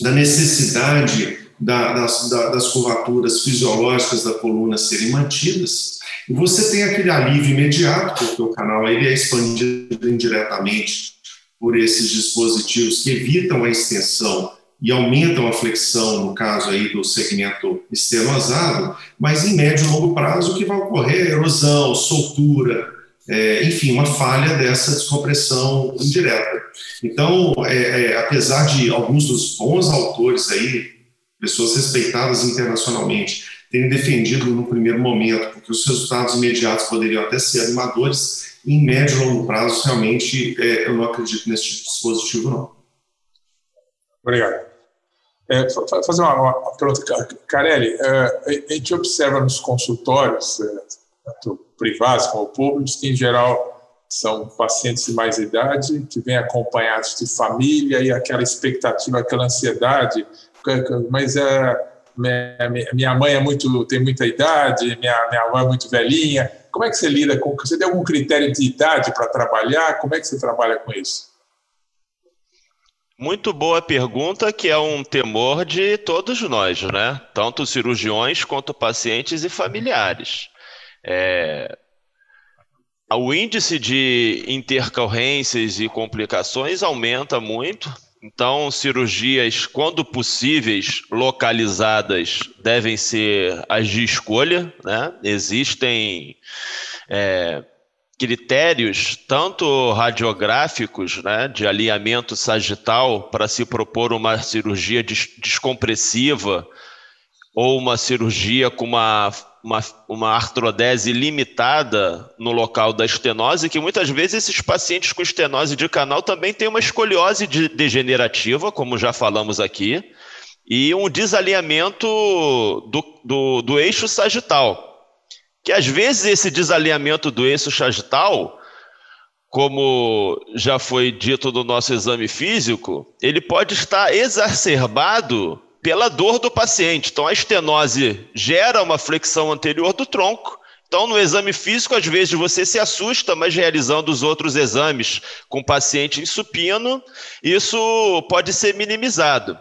da 0.00 0.12
necessidade 0.12 1.43
da, 1.58 1.92
das, 1.92 2.28
da, 2.30 2.50
das 2.50 2.68
curvaturas 2.68 3.42
fisiológicas 3.42 4.24
da 4.24 4.34
coluna 4.34 4.76
serem 4.76 5.10
mantidas, 5.10 5.98
e 6.28 6.32
você 6.32 6.70
tem 6.70 6.82
aquele 6.82 7.10
alívio 7.10 7.52
imediato, 7.52 8.24
porque 8.24 8.42
o 8.42 8.50
canal 8.50 8.88
ele 8.88 9.06
é 9.06 9.12
expandido 9.12 10.08
indiretamente 10.08 11.14
por 11.60 11.76
esses 11.78 12.10
dispositivos 12.10 13.02
que 13.02 13.10
evitam 13.10 13.64
a 13.64 13.70
extensão 13.70 14.52
e 14.82 14.90
aumentam 14.90 15.46
a 15.46 15.52
flexão, 15.52 16.26
no 16.26 16.34
caso 16.34 16.70
aí 16.70 16.92
do 16.92 17.02
segmento 17.02 17.80
estenosado, 17.90 18.96
mas 19.18 19.46
em 19.46 19.56
médio 19.56 19.86
e 19.86 19.88
longo 19.88 20.14
prazo 20.14 20.52
o 20.52 20.58
que 20.58 20.64
vai 20.64 20.76
ocorrer 20.76 21.26
é 21.26 21.30
erosão, 21.30 21.94
soltura, 21.94 22.92
é, 23.26 23.64
enfim, 23.64 23.92
uma 23.92 24.04
falha 24.04 24.54
dessa 24.56 24.90
descompressão 24.90 25.96
indireta. 25.98 26.62
Então, 27.02 27.54
é, 27.64 27.76
é, 27.76 28.18
apesar 28.18 28.66
de 28.66 28.90
alguns 28.90 29.26
dos 29.26 29.56
bons 29.56 29.88
autores 29.88 30.50
aí, 30.50 30.93
pessoas 31.44 31.76
respeitadas 31.76 32.44
internacionalmente, 32.44 33.44
terem 33.70 33.88
defendido 33.88 34.46
no 34.46 34.66
primeiro 34.66 34.98
momento, 34.98 35.52
porque 35.52 35.70
os 35.70 35.86
resultados 35.86 36.34
imediatos 36.34 36.86
poderiam 36.86 37.22
até 37.24 37.38
ser 37.38 37.60
animadores, 37.66 38.54
em 38.66 38.82
médio 38.82 39.20
e 39.20 39.24
longo 39.26 39.46
prazo, 39.46 39.84
realmente, 39.84 40.56
é, 40.60 40.88
eu 40.88 40.94
não 40.94 41.04
acredito 41.04 41.48
nesse 41.48 41.64
tipo 41.64 41.78
de 41.78 41.84
dispositivo, 41.84 42.50
não. 42.50 42.70
Obrigado. 44.22 44.64
É, 45.50 45.68
fazer 46.06 46.22
uma, 46.22 46.34
uma 46.34 46.76
pergunta, 46.76 47.28
Carelli, 47.46 47.94
é, 48.00 48.66
a 48.70 48.72
gente 48.72 48.94
observa 48.94 49.40
nos 49.40 49.60
consultórios, 49.60 50.58
é, 50.60 50.66
tanto 51.42 51.60
privados 51.76 52.28
como 52.28 52.46
públicos, 52.46 52.96
que 52.96 53.10
em 53.10 53.16
geral 53.16 53.74
são 54.08 54.48
pacientes 54.48 55.04
de 55.06 55.12
mais 55.12 55.38
idade, 55.38 56.06
que 56.08 56.20
vêm 56.20 56.36
acompanhados 56.36 57.16
de 57.18 57.26
família 57.26 58.00
e 58.00 58.12
aquela 58.12 58.42
expectativa, 58.42 59.18
aquela 59.18 59.44
ansiedade, 59.44 60.24
mas 61.10 61.36
é, 61.36 61.76
minha, 62.92 63.14
mãe 63.14 63.34
é 63.34 63.40
muito, 63.40 63.84
tem 63.86 64.00
muita 64.00 64.26
idade, 64.26 64.96
minha, 64.98 65.28
minha 65.28 65.42
avó 65.42 65.58
é 65.60 65.66
muito 65.66 65.88
velhinha. 65.88 66.50
Como 66.70 66.84
é 66.84 66.90
que 66.90 66.96
você 66.96 67.08
lida 67.08 67.38
com 67.38 67.54
Você 67.56 67.78
tem 67.78 67.86
algum 67.86 68.02
critério 68.02 68.52
de 68.52 68.64
idade 68.64 69.12
para 69.12 69.28
trabalhar? 69.28 69.98
Como 69.98 70.14
é 70.14 70.20
que 70.20 70.26
você 70.26 70.38
trabalha 70.38 70.76
com 70.78 70.92
isso? 70.92 71.32
Muito 73.18 73.52
boa 73.52 73.80
pergunta, 73.80 74.52
que 74.52 74.68
é 74.68 74.76
um 74.76 75.04
temor 75.04 75.64
de 75.64 75.96
todos 75.98 76.40
nós, 76.42 76.82
né? 76.82 77.20
Tanto 77.32 77.64
cirurgiões 77.64 78.44
quanto 78.44 78.74
pacientes 78.74 79.44
e 79.44 79.48
familiares. 79.48 80.48
É... 81.04 81.78
O 83.12 83.32
índice 83.32 83.78
de 83.78 84.44
intercorrências 84.48 85.78
e 85.78 85.88
complicações 85.88 86.82
aumenta 86.82 87.38
muito, 87.38 87.88
então 88.24 88.70
cirurgias, 88.70 89.66
quando 89.66 90.02
possíveis, 90.02 91.02
localizadas, 91.10 92.40
devem 92.62 92.96
ser 92.96 93.62
as 93.68 93.86
de 93.86 94.02
escolha, 94.02 94.72
né? 94.82 95.12
Existem. 95.22 96.36
É 97.08 97.62
critérios, 98.16 99.16
tanto 99.28 99.92
radiográficos, 99.92 101.22
né, 101.22 101.48
de 101.48 101.66
alinhamento 101.66 102.36
sagital, 102.36 103.24
para 103.24 103.48
se 103.48 103.64
propor 103.64 104.12
uma 104.12 104.38
cirurgia 104.38 105.02
descompressiva 105.02 106.66
ou 107.54 107.76
uma 107.76 107.96
cirurgia 107.96 108.70
com 108.70 108.84
uma, 108.84 109.30
uma, 109.64 109.82
uma 110.06 110.28
artrodese 110.28 111.10
limitada 111.10 112.30
no 112.38 112.52
local 112.52 112.92
da 112.92 113.06
estenose, 113.06 113.70
que 113.70 113.80
muitas 113.80 114.10
vezes 114.10 114.44
esses 114.44 114.60
pacientes 114.60 115.14
com 115.14 115.22
estenose 115.22 115.74
de 115.74 115.88
canal 115.88 116.22
também 116.22 116.52
têm 116.52 116.68
uma 116.68 116.78
escoliose 116.78 117.46
degenerativa, 117.46 118.70
como 118.70 118.98
já 118.98 119.10
falamos 119.10 119.58
aqui, 119.58 120.04
e 120.68 120.94
um 120.94 121.08
desalinhamento 121.08 122.06
do, 122.90 123.20
do, 123.24 123.62
do 123.62 123.80
eixo 123.80 124.06
sagital. 124.06 124.92
Que 125.64 125.72
às 125.72 125.86
vezes 125.86 126.26
esse 126.26 126.50
desalinhamento 126.50 127.30
do 127.30 127.46
eixo 127.46 127.70
sagital, 127.70 128.58
como 129.48 130.38
já 130.54 130.78
foi 130.78 131.10
dito 131.10 131.50
no 131.50 131.64
nosso 131.64 131.94
exame 131.94 132.28
físico, 132.28 133.16
ele 133.22 133.40
pode 133.40 133.72
estar 133.72 134.14
exacerbado 134.14 135.58
pela 135.84 136.08
dor 136.08 136.38
do 136.38 136.50
paciente. 136.50 137.10
Então, 137.12 137.26
a 137.26 137.32
estenose 137.32 138.26
gera 138.34 138.82
uma 138.82 138.96
flexão 138.96 139.52
anterior 139.52 139.92
do 139.92 140.06
tronco. 140.06 140.58
Então, 140.88 141.06
no 141.06 141.18
exame 141.18 141.52
físico, 141.52 141.94
às 141.94 142.06
vezes 142.06 142.32
você 142.32 142.64
se 142.64 142.78
assusta, 142.78 143.36
mas 143.36 143.54
realizando 143.54 144.10
os 144.10 144.22
outros 144.22 144.56
exames 144.56 145.20
com 145.46 145.58
o 145.60 145.64
paciente 145.64 146.22
em 146.22 146.26
supino, 146.26 147.02
isso 147.42 147.76
pode 148.30 148.50
ser 148.54 148.74
minimizado. 148.74 149.58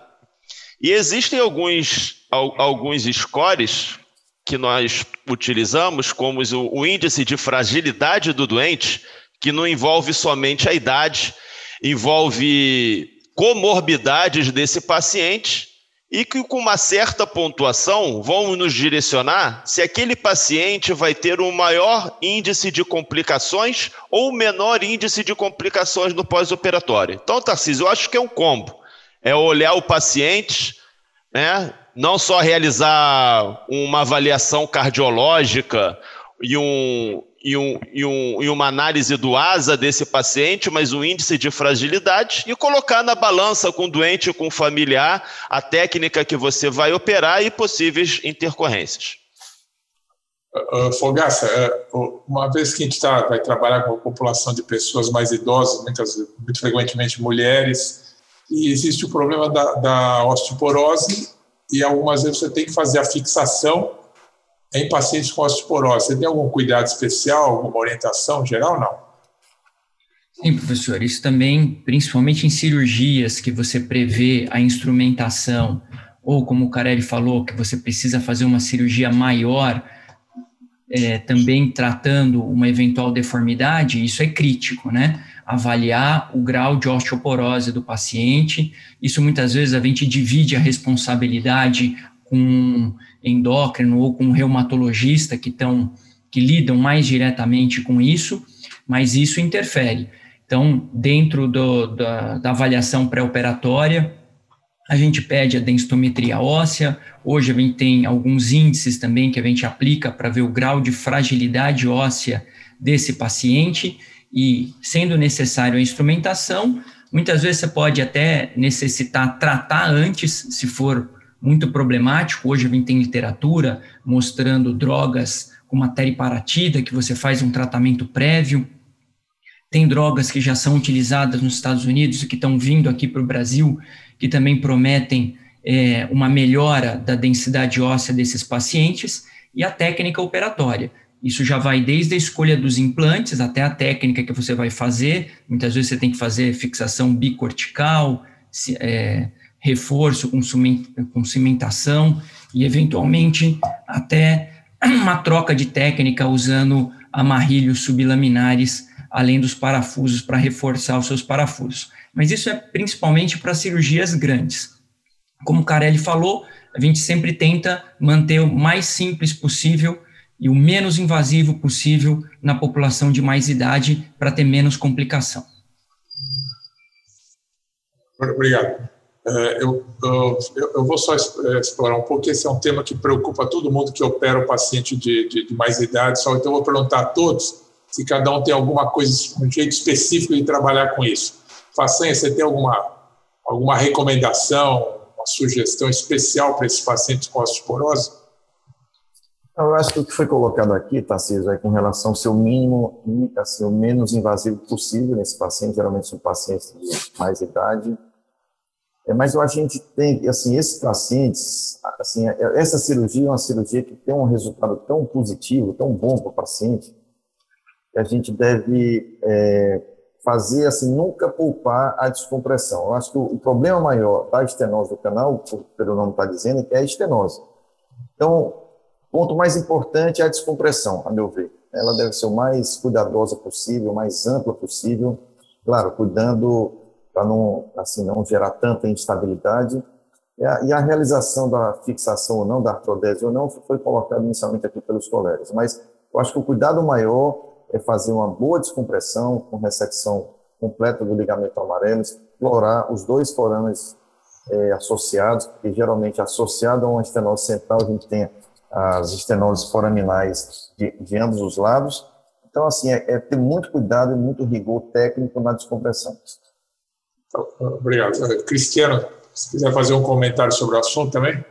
E 0.81 0.91
existem 0.91 1.39
alguns, 1.39 2.15
alguns 2.31 3.03
scores 3.03 3.99
que 4.45 4.57
nós 4.57 5.05
utilizamos, 5.29 6.13
como 6.13 6.41
o 6.71 6.85
índice 6.85 7.25
de 7.25 7.35
fragilidade 7.35 8.31
do 8.31 8.47
doente, 8.47 9.01
que 9.41 9.51
não 9.51 9.67
envolve 9.67 10.13
somente 10.13 10.69
a 10.69 10.73
idade, 10.73 11.33
envolve 11.83 13.09
comorbidades 13.35 14.53
desse 14.53 14.79
paciente 14.79 15.72
e 16.13 16.23
que 16.23 16.43
com 16.43 16.59
uma 16.59 16.77
certa 16.77 17.25
pontuação 17.25 18.21
vão 18.21 18.55
nos 18.55 18.71
direcionar 18.71 19.63
se 19.65 19.81
aquele 19.81 20.15
paciente 20.15 20.93
vai 20.93 21.15
ter 21.15 21.41
um 21.41 21.51
maior 21.51 22.15
índice 22.21 22.69
de 22.69 22.85
complicações 22.85 23.89
ou 24.11 24.31
menor 24.31 24.83
índice 24.83 25.23
de 25.23 25.33
complicações 25.33 26.13
no 26.13 26.23
pós-operatório. 26.23 27.19
Então, 27.21 27.41
Tarcísio, 27.41 27.85
eu 27.85 27.89
acho 27.89 28.11
que 28.11 28.17
é 28.17 28.21
um 28.21 28.27
combo. 28.27 28.79
É 29.23 29.33
olhar 29.33 29.73
o 29.73 29.81
paciente, 29.81 30.75
né, 31.33 31.73
não 31.95 32.19
só 32.19 32.39
realizar 32.41 33.65
uma 33.67 34.01
avaliação 34.01 34.67
cardiológica 34.67 35.97
e, 36.43 36.55
um, 36.55 37.23
e, 37.43 37.57
um, 37.57 37.77
e, 37.91 38.05
um, 38.05 38.41
e 38.41 38.49
uma 38.49 38.67
análise 38.67 39.17
do 39.17 39.35
ASA 39.35 39.75
desse 39.75 40.05
paciente, 40.05 40.69
mas 40.69 40.93
o 40.93 41.03
índice 41.03 41.37
de 41.37 41.51
fragilidade, 41.51 42.45
e 42.47 42.55
colocar 42.55 43.03
na 43.03 43.15
balança 43.15 43.71
com 43.71 43.85
o 43.85 43.91
doente 43.91 44.31
com 44.31 44.47
o 44.47 44.51
familiar 44.51 45.29
a 45.49 45.61
técnica 45.61 46.23
que 46.23 46.37
você 46.37 46.69
vai 46.69 46.93
operar 46.93 47.43
e 47.43 47.51
possíveis 47.51 48.21
intercorrências. 48.23 49.17
Uh, 50.71 50.93
Fogaça, 50.93 51.47
uh, 51.93 52.21
uma 52.27 52.49
vez 52.51 52.73
que 52.73 52.83
a 52.83 52.85
gente 52.85 52.99
tá, 52.99 53.27
vai 53.27 53.41
trabalhar 53.41 53.81
com 53.81 53.95
a 53.95 53.97
população 53.97 54.53
de 54.53 54.61
pessoas 54.63 55.09
mais 55.09 55.31
idosas, 55.31 55.83
muitas, 55.83 56.15
muito 56.39 56.59
frequentemente 56.59 57.21
mulheres, 57.21 58.13
e 58.49 58.71
existe 58.71 59.03
o 59.03 59.09
problema 59.09 59.49
da, 59.49 59.73
da 59.75 60.25
osteoporose 60.25 61.29
e 61.71 61.83
algumas 61.83 62.21
vezes 62.21 62.37
você 62.37 62.49
tem 62.51 62.65
que 62.65 62.71
fazer 62.71 62.99
a 62.99 63.05
fixação 63.05 64.02
em 64.73 64.89
pacientes 64.89 65.31
com 65.31 65.41
osteoporose. 65.43 66.07
Você 66.07 66.17
tem 66.17 66.27
algum 66.27 66.49
cuidado 66.49 66.85
especial, 66.85 67.57
alguma 67.57 67.77
orientação 67.77 68.45
geral? 68.45 68.79
Não. 68.79 69.03
Sim, 70.33 70.55
professor. 70.55 71.01
Isso 71.01 71.21
também, 71.21 71.81
principalmente 71.85 72.45
em 72.45 72.49
cirurgias 72.49 73.39
que 73.39 73.51
você 73.51 73.79
prevê 73.79 74.47
a 74.51 74.59
instrumentação, 74.59 75.81
ou 76.21 76.45
como 76.45 76.65
o 76.65 76.69
Carelli 76.69 77.01
falou, 77.01 77.45
que 77.45 77.53
você 77.53 77.77
precisa 77.77 78.19
fazer 78.19 78.45
uma 78.45 78.59
cirurgia 78.59 79.11
maior, 79.11 79.83
é, 80.89 81.17
também 81.17 81.71
tratando 81.71 82.43
uma 82.43 82.67
eventual 82.67 83.11
deformidade, 83.11 84.03
isso 84.03 84.21
é 84.21 84.27
crítico, 84.27 84.91
né? 84.91 85.23
avaliar 85.45 86.31
o 86.33 86.41
grau 86.41 86.77
de 86.77 86.87
osteoporose 86.87 87.71
do 87.71 87.81
paciente. 87.81 88.73
Isso 89.01 89.21
muitas 89.21 89.53
vezes 89.53 89.73
a 89.73 89.79
gente 89.79 90.05
divide 90.05 90.55
a 90.55 90.59
responsabilidade 90.59 91.97
com 92.23 92.93
endócrino 93.23 93.99
ou 93.99 94.13
com 94.13 94.31
reumatologista 94.31 95.37
que 95.37 95.49
estão 95.49 95.93
que 96.29 96.39
lidam 96.39 96.75
mais 96.75 97.05
diretamente 97.05 97.81
com 97.81 98.01
isso, 98.01 98.43
mas 98.87 99.15
isso 99.15 99.39
interfere. 99.39 100.09
Então, 100.45 100.89
dentro 100.91 101.47
do, 101.47 101.85
da, 101.85 102.39
da 102.39 102.49
avaliação 102.49 103.07
pré-operatória, 103.07 104.15
a 104.89 104.95
gente 104.95 105.21
pede 105.21 105.57
a 105.57 105.59
densitometria 105.59 106.39
óssea. 106.39 106.97
Hoje 107.23 107.51
a 107.51 107.55
gente 107.55 107.75
tem 107.75 108.05
alguns 108.07 108.51
índices 108.51 108.97
também 108.97 109.31
que 109.31 109.39
a 109.39 109.43
gente 109.43 109.63
aplica 109.65 110.11
para 110.11 110.27
ver 110.27 110.41
o 110.41 110.49
grau 110.49 110.81
de 110.81 110.91
fragilidade 110.91 111.87
óssea 111.87 112.43
desse 112.79 113.13
paciente 113.13 113.99
e, 114.33 114.73
sendo 114.81 115.17
necessário 115.17 115.77
a 115.77 115.81
instrumentação, 115.81 116.83
muitas 117.11 117.43
vezes 117.43 117.61
você 117.61 117.67
pode 117.67 118.01
até 118.01 118.51
necessitar 118.57 119.37
tratar 119.37 119.85
antes, 119.85 120.47
se 120.49 120.65
for 120.65 121.12
muito 121.43 121.69
problemático. 121.73 122.49
Hoje 122.49 122.69
gente 122.69 122.85
tem 122.85 122.97
literatura 122.97 123.81
mostrando 124.05 124.73
drogas 124.73 125.51
como 125.67 125.83
a 125.83 125.89
teriparatida, 125.89 126.81
que 126.81 126.93
você 126.93 127.13
faz 127.13 127.41
um 127.41 127.51
tratamento 127.51 128.05
prévio. 128.05 128.65
Tem 129.69 129.85
drogas 129.85 130.31
que 130.31 130.39
já 130.39 130.55
são 130.55 130.77
utilizadas 130.77 131.41
nos 131.41 131.55
Estados 131.55 131.83
Unidos 131.83 132.23
e 132.23 132.27
que 132.27 132.35
estão 132.35 132.57
vindo 132.57 132.89
aqui 132.89 133.09
para 133.09 133.21
o 133.21 133.25
Brasil, 133.25 133.77
que 134.17 134.29
também 134.29 134.61
prometem 134.61 135.35
é, 135.65 136.07
uma 136.09 136.29
melhora 136.29 136.95
da 136.95 137.15
densidade 137.15 137.81
óssea 137.81 138.13
desses 138.13 138.41
pacientes, 138.43 139.25
e 139.53 139.63
a 139.63 139.69
técnica 139.69 140.21
operatória. 140.21 140.91
Isso 141.21 141.43
já 141.43 141.57
vai 141.57 141.81
desde 141.81 142.13
a 142.13 142.17
escolha 142.17 142.55
dos 142.55 142.77
implantes 142.77 143.39
até 143.39 143.61
a 143.61 143.69
técnica 143.69 144.23
que 144.23 144.33
você 144.33 144.55
vai 144.55 144.69
fazer. 144.69 145.31
Muitas 145.47 145.75
vezes 145.75 145.89
você 145.89 145.97
tem 145.97 146.11
que 146.11 146.17
fazer 146.17 146.53
fixação 146.53 147.13
bicortical, 147.15 148.25
é, 148.79 149.29
reforço 149.63 150.29
com, 150.29 151.23
cimentação 151.23 152.21
e, 152.53 152.65
eventualmente, 152.65 153.57
até 153.87 154.65
uma 154.83 155.15
troca 155.15 155.55
de 155.55 155.67
técnica 155.67 156.27
usando 156.27 156.91
amarrilhos 157.13 157.79
sublaminares, 157.79 158.89
além 159.09 159.39
dos 159.39 159.53
parafusos 159.53 160.21
para 160.21 160.35
reforçar 160.35 160.99
os 160.99 161.07
seus 161.07 161.21
parafusos. 161.21 161.89
Mas 162.13 162.29
isso 162.29 162.49
é 162.49 162.55
principalmente 162.55 163.37
para 163.37 163.53
cirurgias 163.53 164.13
grandes. 164.13 164.71
Como 165.45 165.61
o 165.61 165.65
Carelli 165.65 165.97
falou, 165.97 166.45
a 166.75 166.81
gente 166.81 166.99
sempre 166.99 167.31
tenta 167.31 167.85
manter 167.97 168.41
o 168.41 168.53
mais 168.53 168.85
simples 168.87 169.31
possível 169.31 170.03
e 170.37 170.49
o 170.49 170.55
menos 170.55 170.99
invasivo 170.99 171.53
possível 171.59 172.21
na 172.41 172.55
população 172.55 173.13
de 173.13 173.21
mais 173.21 173.47
idade 173.47 174.11
para 174.19 174.31
ter 174.31 174.43
menos 174.43 174.75
complicação. 174.75 175.45
Obrigado. 178.19 178.92
É, 179.25 179.63
eu, 179.63 179.85
eu, 180.03 180.37
eu, 180.75 180.85
vou 180.85 180.97
só 180.97 181.13
é, 181.13 181.59
explorar 181.59 181.95
um 181.95 182.01
pouco, 182.01 182.29
esse 182.29 182.45
é 182.45 182.49
um 182.49 182.59
tema 182.59 182.83
que 182.83 182.93
preocupa 182.93 183.45
todo 183.45 183.71
mundo 183.71 183.93
que 183.93 184.03
opera 184.03 184.39
o 184.39 184.45
paciente 184.45 184.97
de, 184.97 185.29
de, 185.29 185.47
de 185.47 185.53
mais 185.55 185.79
idade, 185.79 186.21
só 186.21 186.35
então 186.35 186.51
eu 186.51 186.57
vou 186.57 186.63
perguntar 186.63 186.99
a 186.99 187.05
todos 187.05 187.63
se 187.89 188.03
cada 188.03 188.31
um 188.31 188.43
tem 188.43 188.53
alguma 188.53 188.89
coisa, 188.89 189.13
um 189.39 189.49
jeito 189.49 189.69
específico 189.69 190.33
de 190.33 190.43
trabalhar 190.43 190.95
com 190.95 191.05
isso. 191.05 191.35
Façanha, 191.75 192.13
você 192.13 192.33
tem 192.33 192.43
alguma, 192.43 192.91
alguma 193.45 193.77
recomendação, 193.77 194.97
uma 195.15 195.25
sugestão 195.25 195.87
especial 195.87 196.55
para 196.55 196.65
esses 196.65 196.81
pacientes 196.81 197.27
com 197.27 197.39
osteoporose? 197.39 198.11
Eu 199.55 199.75
acho 199.75 199.93
que 199.93 199.99
o 199.99 200.05
que 200.05 200.11
foi 200.11 200.25
colocado 200.25 200.73
aqui, 200.73 201.01
Tarcísio, 201.03 201.51
é 201.51 201.57
com 201.57 201.69
relação 201.69 202.11
ao 202.11 202.15
seu 202.15 202.33
mínimo 202.33 203.31
assim, 203.37 203.63
o 203.63 203.69
menos 203.69 204.11
invasivo 204.13 204.57
possível 204.57 205.15
nesse 205.15 205.37
paciente, 205.37 205.75
geralmente 205.75 206.07
são 206.07 206.17
pacientes 206.17 206.73
de 206.73 207.19
mais 207.19 207.41
idade. 207.41 207.95
É, 209.05 209.13
mas 209.13 209.35
a 209.35 209.47
gente 209.47 209.79
tem, 209.79 210.27
assim, 210.29 210.55
esses 210.57 210.79
pacientes, 210.79 211.79
assim, 211.99 212.27
é, 212.29 212.35
essa 212.59 212.77
cirurgia 212.77 213.27
é 213.27 213.29
uma 213.29 213.37
cirurgia 213.37 213.83
que 213.83 213.95
tem 213.95 214.13
um 214.13 214.23
resultado 214.23 214.77
tão 214.87 215.05
positivo, 215.05 215.73
tão 215.73 215.91
bom 215.91 216.17
para 216.17 216.29
o 216.29 216.33
paciente, 216.33 216.95
que 217.91 217.99
a 217.99 218.03
gente 218.03 218.31
deve 218.31 219.19
é, 219.23 219.81
fazer, 220.23 220.65
assim, 220.65 220.95
nunca 220.95 221.27
poupar 221.27 221.95
a 221.99 222.07
descompressão. 222.07 222.85
Eu 222.85 222.93
acho 222.93 223.11
que 223.11 223.17
o, 223.17 223.23
o 223.23 223.39
problema 223.39 223.79
maior 223.81 224.29
da 224.29 224.43
estenose 224.43 224.89
do 224.89 224.97
canal, 224.97 225.43
pelo 225.77 225.95
nome 225.95 226.11
está 226.11 226.25
dizendo, 226.25 226.65
é 226.71 226.77
é 226.77 226.79
a 226.79 226.83
estenose. 226.83 227.41
Então, 228.15 228.53
ponto 229.11 229.35
mais 229.35 229.57
importante 229.57 230.21
é 230.21 230.25
a 230.25 230.29
descompressão, 230.29 231.03
a 231.05 231.11
meu 231.11 231.29
ver. 231.29 231.51
Ela 231.73 231.95
deve 231.97 232.13
ser 232.13 232.27
o 232.27 232.31
mais 232.31 232.77
cuidadosa 232.77 233.35
possível, 233.35 233.91
o 233.91 233.95
mais 233.95 234.25
ampla 234.25 234.53
possível, 234.53 235.19
claro, 235.65 235.91
cuidando 235.91 236.82
para 237.13 237.23
não, 237.23 237.65
assim, 237.77 238.03
não 238.05 238.25
gerar 238.25 238.51
tanta 238.51 238.87
instabilidade. 238.87 239.83
E 240.37 240.45
a, 240.45 240.63
e 240.63 240.73
a, 240.73 240.79
realização 240.79 241.49
da 241.49 241.73
fixação 241.85 242.39
ou 242.39 242.45
não, 242.45 242.61
da 242.61 242.71
artrodese 242.71 243.23
ou 243.23 243.31
não, 243.31 243.49
foi 243.49 243.77
colocado 243.77 244.23
inicialmente 244.23 244.65
aqui 244.65 244.81
pelos 244.81 245.07
colegas. 245.07 245.51
Mas 245.51 245.81
eu 246.13 246.19
acho 246.19 246.33
que 246.33 246.39
o 246.39 246.43
cuidado 246.43 246.81
maior 246.81 247.53
é 247.71 247.79
fazer 247.79 248.11
uma 248.11 248.27
boa 248.27 248.59
descompressão 248.59 249.39
com 249.39 249.57
ressecção 249.57 250.29
completa 250.59 251.03
do 251.03 251.13
ligamento 251.13 251.59
amarelo, 251.59 252.01
explorar 252.01 252.91
os 252.91 253.03
dois 253.03 253.31
forames 253.31 253.95
é, 254.49 254.71
associados, 254.71 255.45
porque 255.45 255.73
geralmente 255.73 256.21
associado 256.21 256.85
a 256.85 256.89
uma 256.89 257.01
estenose 257.01 257.45
central 257.45 257.81
a 257.81 257.85
gente 257.85 258.07
tem 258.07 258.29
as 258.71 259.11
estenoses 259.11 259.69
foraminais 259.69 260.71
de, 260.77 260.91
de 260.99 261.17
ambos 261.17 261.41
os 261.41 261.57
lados. 261.57 262.07
Então, 262.49 262.65
assim, 262.65 262.91
é, 262.91 263.05
é, 263.07 263.19
ter 263.19 263.37
muito 263.37 263.71
cuidado 263.71 264.13
e 264.13 264.15
muito 264.15 264.43
rigor 264.45 264.81
técnico 264.93 265.39
na 265.39 265.53
descompressão. 265.53 266.17
Obrigado. 267.59 268.43
Cristiano, 268.45 269.03
se 269.33 269.51
quiser 269.51 269.73
fazer 269.73 269.93
um 269.93 270.03
comentário 270.03 270.51
sobre 270.51 270.75
o 270.75 270.79
assunto 270.79 271.11
também. 271.11 271.43